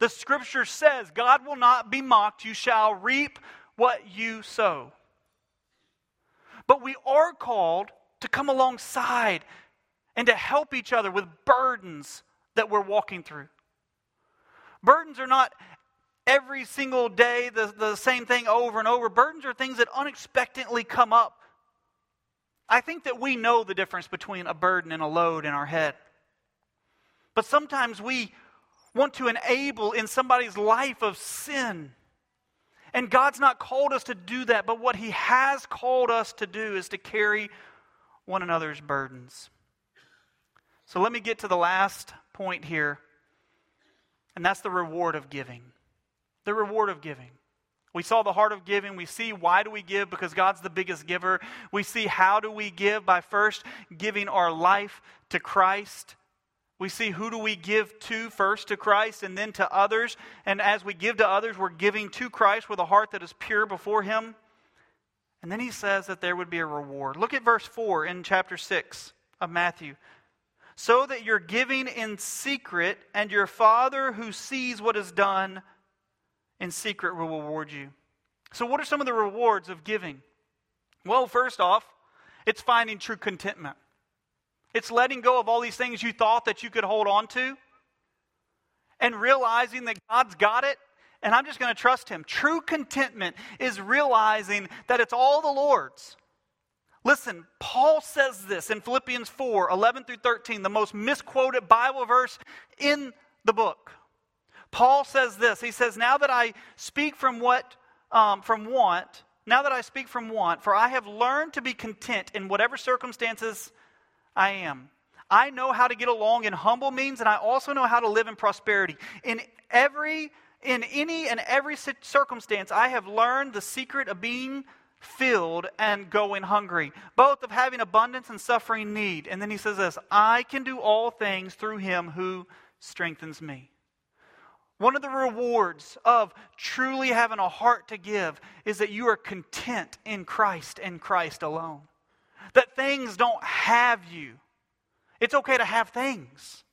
[0.00, 2.44] The scripture says, God will not be mocked.
[2.44, 3.38] You shall reap
[3.76, 4.92] what you sow.
[6.66, 7.90] But we are called
[8.20, 9.44] to come alongside
[10.16, 12.22] and to help each other with burdens
[12.54, 13.48] that we're walking through.
[14.82, 15.52] Burdens are not
[16.26, 19.08] every single day the, the same thing over and over.
[19.08, 21.38] Burdens are things that unexpectedly come up.
[22.68, 25.66] I think that we know the difference between a burden and a load in our
[25.66, 25.94] head.
[27.34, 28.34] But sometimes we
[28.94, 31.92] want to enable in somebody's life of sin.
[32.94, 36.46] And God's not called us to do that, but what He has called us to
[36.46, 37.50] do is to carry
[38.24, 39.50] one another's burdens.
[40.86, 42.98] So let me get to the last point here,
[44.34, 45.62] and that's the reward of giving.
[46.44, 47.30] The reward of giving.
[47.92, 48.96] We saw the heart of giving.
[48.96, 50.08] We see why do we give?
[50.08, 51.40] Because God's the biggest giver.
[51.72, 53.04] We see how do we give?
[53.04, 53.64] By first
[53.96, 56.14] giving our life to Christ.
[56.78, 60.16] We see who do we give to first to Christ and then to others.
[60.46, 63.34] And as we give to others, we're giving to Christ with a heart that is
[63.38, 64.36] pure before Him.
[65.42, 67.16] And then he says that there would be a reward.
[67.16, 69.94] Look at verse 4 in chapter 6 of Matthew.
[70.76, 75.62] So that you're giving in secret, and your Father who sees what is done
[76.60, 77.88] in secret will reward you.
[78.52, 80.22] So, what are some of the rewards of giving?
[81.04, 81.84] Well, first off,
[82.46, 83.76] it's finding true contentment.
[84.78, 87.56] It's letting go of all these things you thought that you could hold on to
[89.00, 90.78] and realizing that God's got it
[91.20, 92.22] and I'm just going to trust Him.
[92.24, 96.16] True contentment is realizing that it's all the Lord's.
[97.04, 102.38] Listen, Paul says this in Philippians 4 11 through 13, the most misquoted Bible verse
[102.78, 103.12] in
[103.44, 103.90] the book.
[104.70, 105.60] Paul says this.
[105.60, 107.74] He says, Now that I speak from what,
[108.12, 111.72] um, from want, now that I speak from want, for I have learned to be
[111.72, 113.72] content in whatever circumstances
[114.38, 114.88] I am.
[115.28, 118.08] I know how to get along in humble means, and I also know how to
[118.08, 118.96] live in prosperity.
[119.24, 120.30] In every,
[120.62, 124.64] in any and every circumstance, I have learned the secret of being
[125.00, 129.26] filled and going hungry, both of having abundance and suffering need.
[129.26, 132.46] And then he says this I can do all things through him who
[132.78, 133.70] strengthens me.
[134.78, 139.16] One of the rewards of truly having a heart to give is that you are
[139.16, 141.80] content in Christ and Christ alone.
[142.54, 144.34] That things don't have you.
[145.20, 146.64] It's okay to have things.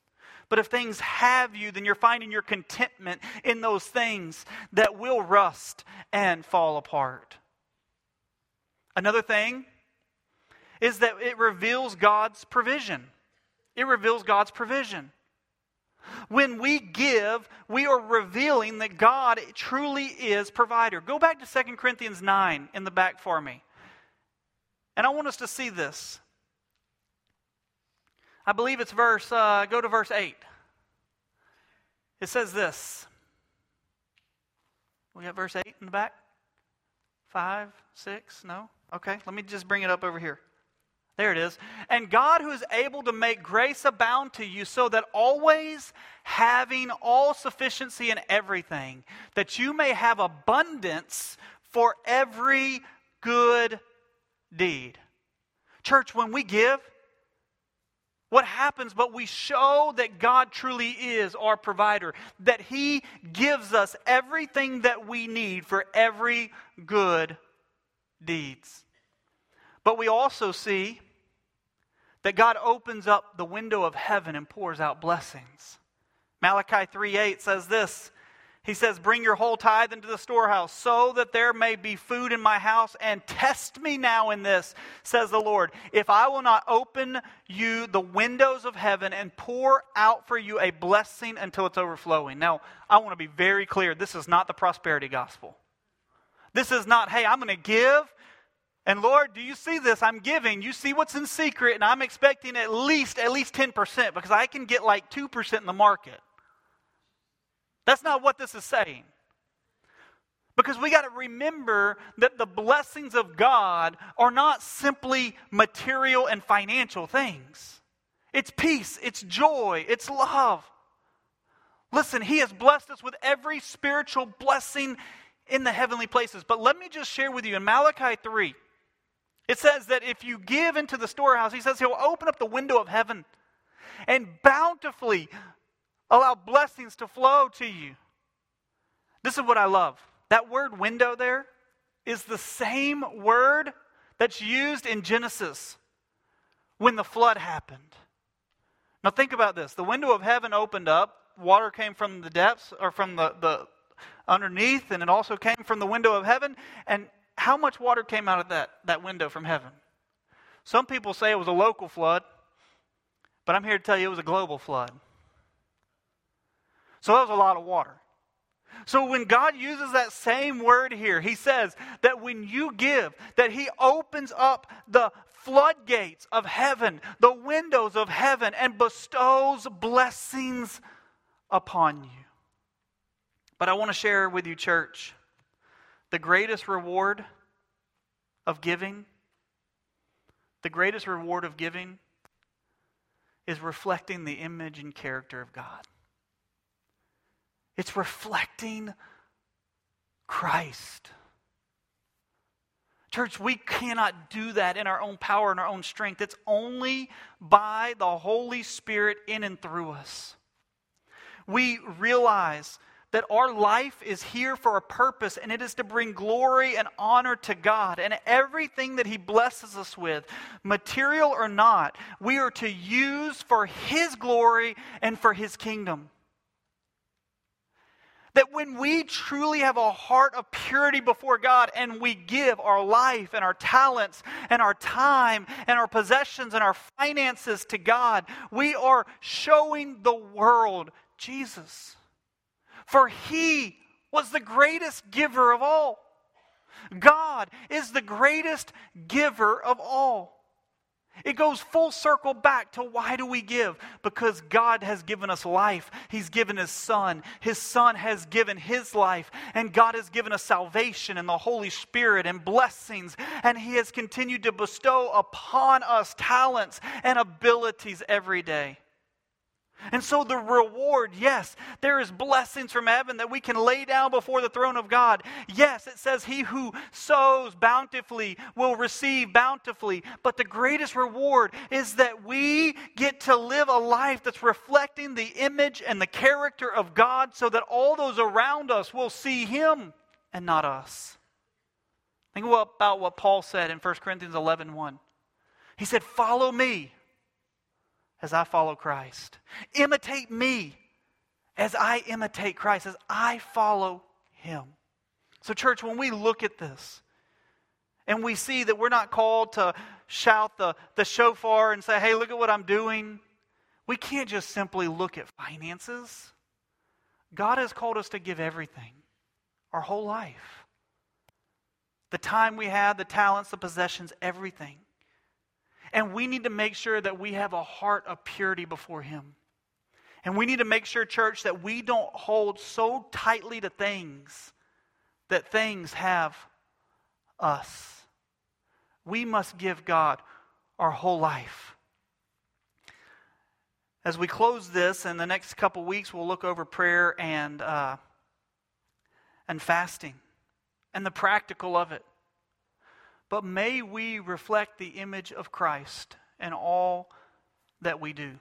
[0.50, 5.22] But if things have you, then you're finding your contentment in those things that will
[5.22, 7.38] rust and fall apart.
[8.96, 9.66] Another thing
[10.80, 13.08] is that it reveals God's provision.
[13.76, 15.12] It reveals God's provision.
[16.30, 21.02] When we give, we are revealing that God truly is provider.
[21.02, 23.64] Go back to 2 Corinthians 9 in the back for me.
[24.98, 26.20] And I want us to see this.
[28.46, 30.36] I believe it's verse, uh, go to verse 8.
[32.22, 33.08] It says this.
[35.14, 36.14] We got verse 8 in the back?
[37.30, 38.70] 5, 6, no?
[38.93, 40.39] Okay, let me just bring it up over here.
[41.18, 41.58] There it is.
[41.89, 45.93] And God, who is able to make grace abound to you, so that always
[46.24, 49.04] having all sufficiency in everything,
[49.36, 51.38] that you may have abundance
[51.72, 52.82] for every
[53.22, 53.80] good
[54.58, 54.97] deed.
[55.84, 56.80] Church, when we give,
[58.30, 63.95] what happens, but we show that God truly is our provider, that He gives us
[64.06, 66.51] everything that we need for every
[66.86, 67.38] good
[68.24, 68.84] deeds.
[69.84, 70.99] But we also see
[72.24, 75.78] that God opens up the window of heaven and pours out blessings.
[76.41, 78.12] Malachi 3:8 says this.
[78.66, 82.32] He says, Bring your whole tithe into the storehouse, so that there may be food
[82.32, 85.72] in my house, and test me now in this, says the Lord.
[85.91, 90.59] If I will not open you the windows of heaven and pour out for you
[90.59, 92.39] a blessing until it's overflowing.
[92.39, 95.55] Now, I want to be very clear this is not the prosperity gospel.
[96.53, 98.11] This is not, hey, I'm going to give
[98.86, 100.03] and Lord, do you see this?
[100.03, 100.61] I'm giving.
[100.61, 104.45] You see what's in secret, and I'm expecting at least at least 10% because I
[104.45, 106.20] can get like 2% in the market.
[107.86, 109.04] That's not what this is saying.
[110.56, 116.42] Because we got to remember that the blessings of God are not simply material and
[116.42, 117.82] financial things.
[118.34, 120.64] It's peace, it's joy, it's love.
[121.92, 124.97] Listen, He has blessed us with every spiritual blessing
[125.47, 126.43] in the heavenly places.
[126.43, 128.55] But let me just share with you in Malachi 3,
[129.47, 132.46] it says that if you give into the storehouse, he says he'll open up the
[132.46, 133.26] window of heaven
[134.08, 135.30] and bountifully
[136.10, 137.96] allow blessings to flow to you.
[139.24, 140.00] This is what I love.
[140.30, 141.46] That word window there
[142.06, 143.74] is the same word
[144.18, 145.78] that's used in Genesis
[146.78, 147.80] when the flood happened.
[149.04, 152.74] Now, think about this the window of heaven opened up, water came from the depths
[152.80, 153.68] or from the, the
[154.28, 156.56] underneath, and it also came from the window of heaven.
[156.88, 157.08] And
[157.38, 159.70] how much water came out of that, that window from heaven?
[160.64, 162.24] Some people say it was a local flood,
[163.46, 164.92] but I'm here to tell you it was a global flood.
[167.06, 167.94] So that was a lot of water.
[168.88, 173.52] So when God uses that same word here, he says that when you give, that
[173.52, 180.82] he opens up the floodgates of heaven, the windows of heaven, and bestows blessings
[181.52, 182.26] upon you.
[183.60, 185.14] But I want to share with you, church,
[186.10, 187.24] the greatest reward
[188.48, 189.06] of giving,
[190.64, 192.00] the greatest reward of giving
[193.46, 195.86] is reflecting the image and character of God.
[197.78, 198.93] It's reflecting
[200.28, 201.10] Christ.
[203.12, 206.20] Church, we cannot do that in our own power and our own strength.
[206.20, 210.36] It's only by the Holy Spirit in and through us.
[211.47, 212.78] We realize
[213.12, 216.89] that our life is here for a purpose, and it is to bring glory and
[217.00, 217.97] honor to God.
[217.97, 220.26] And everything that He blesses us with,
[220.64, 226.10] material or not, we are to use for His glory and for His kingdom.
[228.36, 232.83] That when we truly have a heart of purity before God and we give our
[232.83, 238.25] life and our talents and our time and our possessions and our finances to God,
[238.51, 241.95] we are showing the world Jesus.
[242.86, 243.78] For he
[244.12, 245.99] was the greatest giver of all.
[246.99, 248.71] God is the greatest
[249.07, 250.34] giver of all.
[251.24, 253.78] It goes full circle back to why do we give?
[254.04, 255.89] Because God has given us life.
[256.09, 257.24] He's given His Son.
[257.39, 259.32] His Son has given His life.
[259.54, 263.16] And God has given us salvation and the Holy Spirit and blessings.
[263.43, 268.79] And He has continued to bestow upon us talents and abilities every day.
[269.92, 274.10] And so the reward, yes, there is blessings from heaven that we can lay down
[274.10, 275.24] before the throne of God.
[275.54, 280.04] Yes, it says, He who sows bountifully will receive bountifully.
[280.24, 285.32] But the greatest reward is that we get to live a life that's reflecting the
[285.36, 289.93] image and the character of God so that all those around us will see Him
[290.34, 291.18] and not us.
[292.34, 295.00] Think about what Paul said in 1 Corinthians 11 1.
[295.78, 296.92] He said, Follow me
[298.21, 299.37] as I follow Christ.
[299.74, 300.75] Imitate me
[301.58, 304.63] as I imitate Christ, as I follow him.
[305.42, 307.01] So, church, when we look at this
[308.08, 309.74] and we see that we're not called to
[310.08, 313.20] shout the, the shofar and say, hey, look at what I'm doing,
[313.87, 316.32] we can't just simply look at finances.
[317.33, 318.93] God has called us to give everything,
[319.74, 320.66] our whole life.
[322.12, 324.78] The time we have, the talents, the possessions, everything.
[325.96, 329.34] And we need to make sure that we have a heart of purity before Him.
[330.26, 334.51] And we need to make sure, church, that we don't hold so tightly to things
[335.30, 336.36] that things have
[337.39, 338.01] us.
[339.05, 340.22] We must give God
[340.78, 341.78] our whole life.
[344.04, 347.96] As we close this, in the next couple weeks, we'll look over prayer and, uh,
[349.47, 350.16] and fasting
[350.93, 352.04] and the practical of it
[353.36, 357.09] but may we reflect the image of Christ in all
[357.82, 358.39] that we do.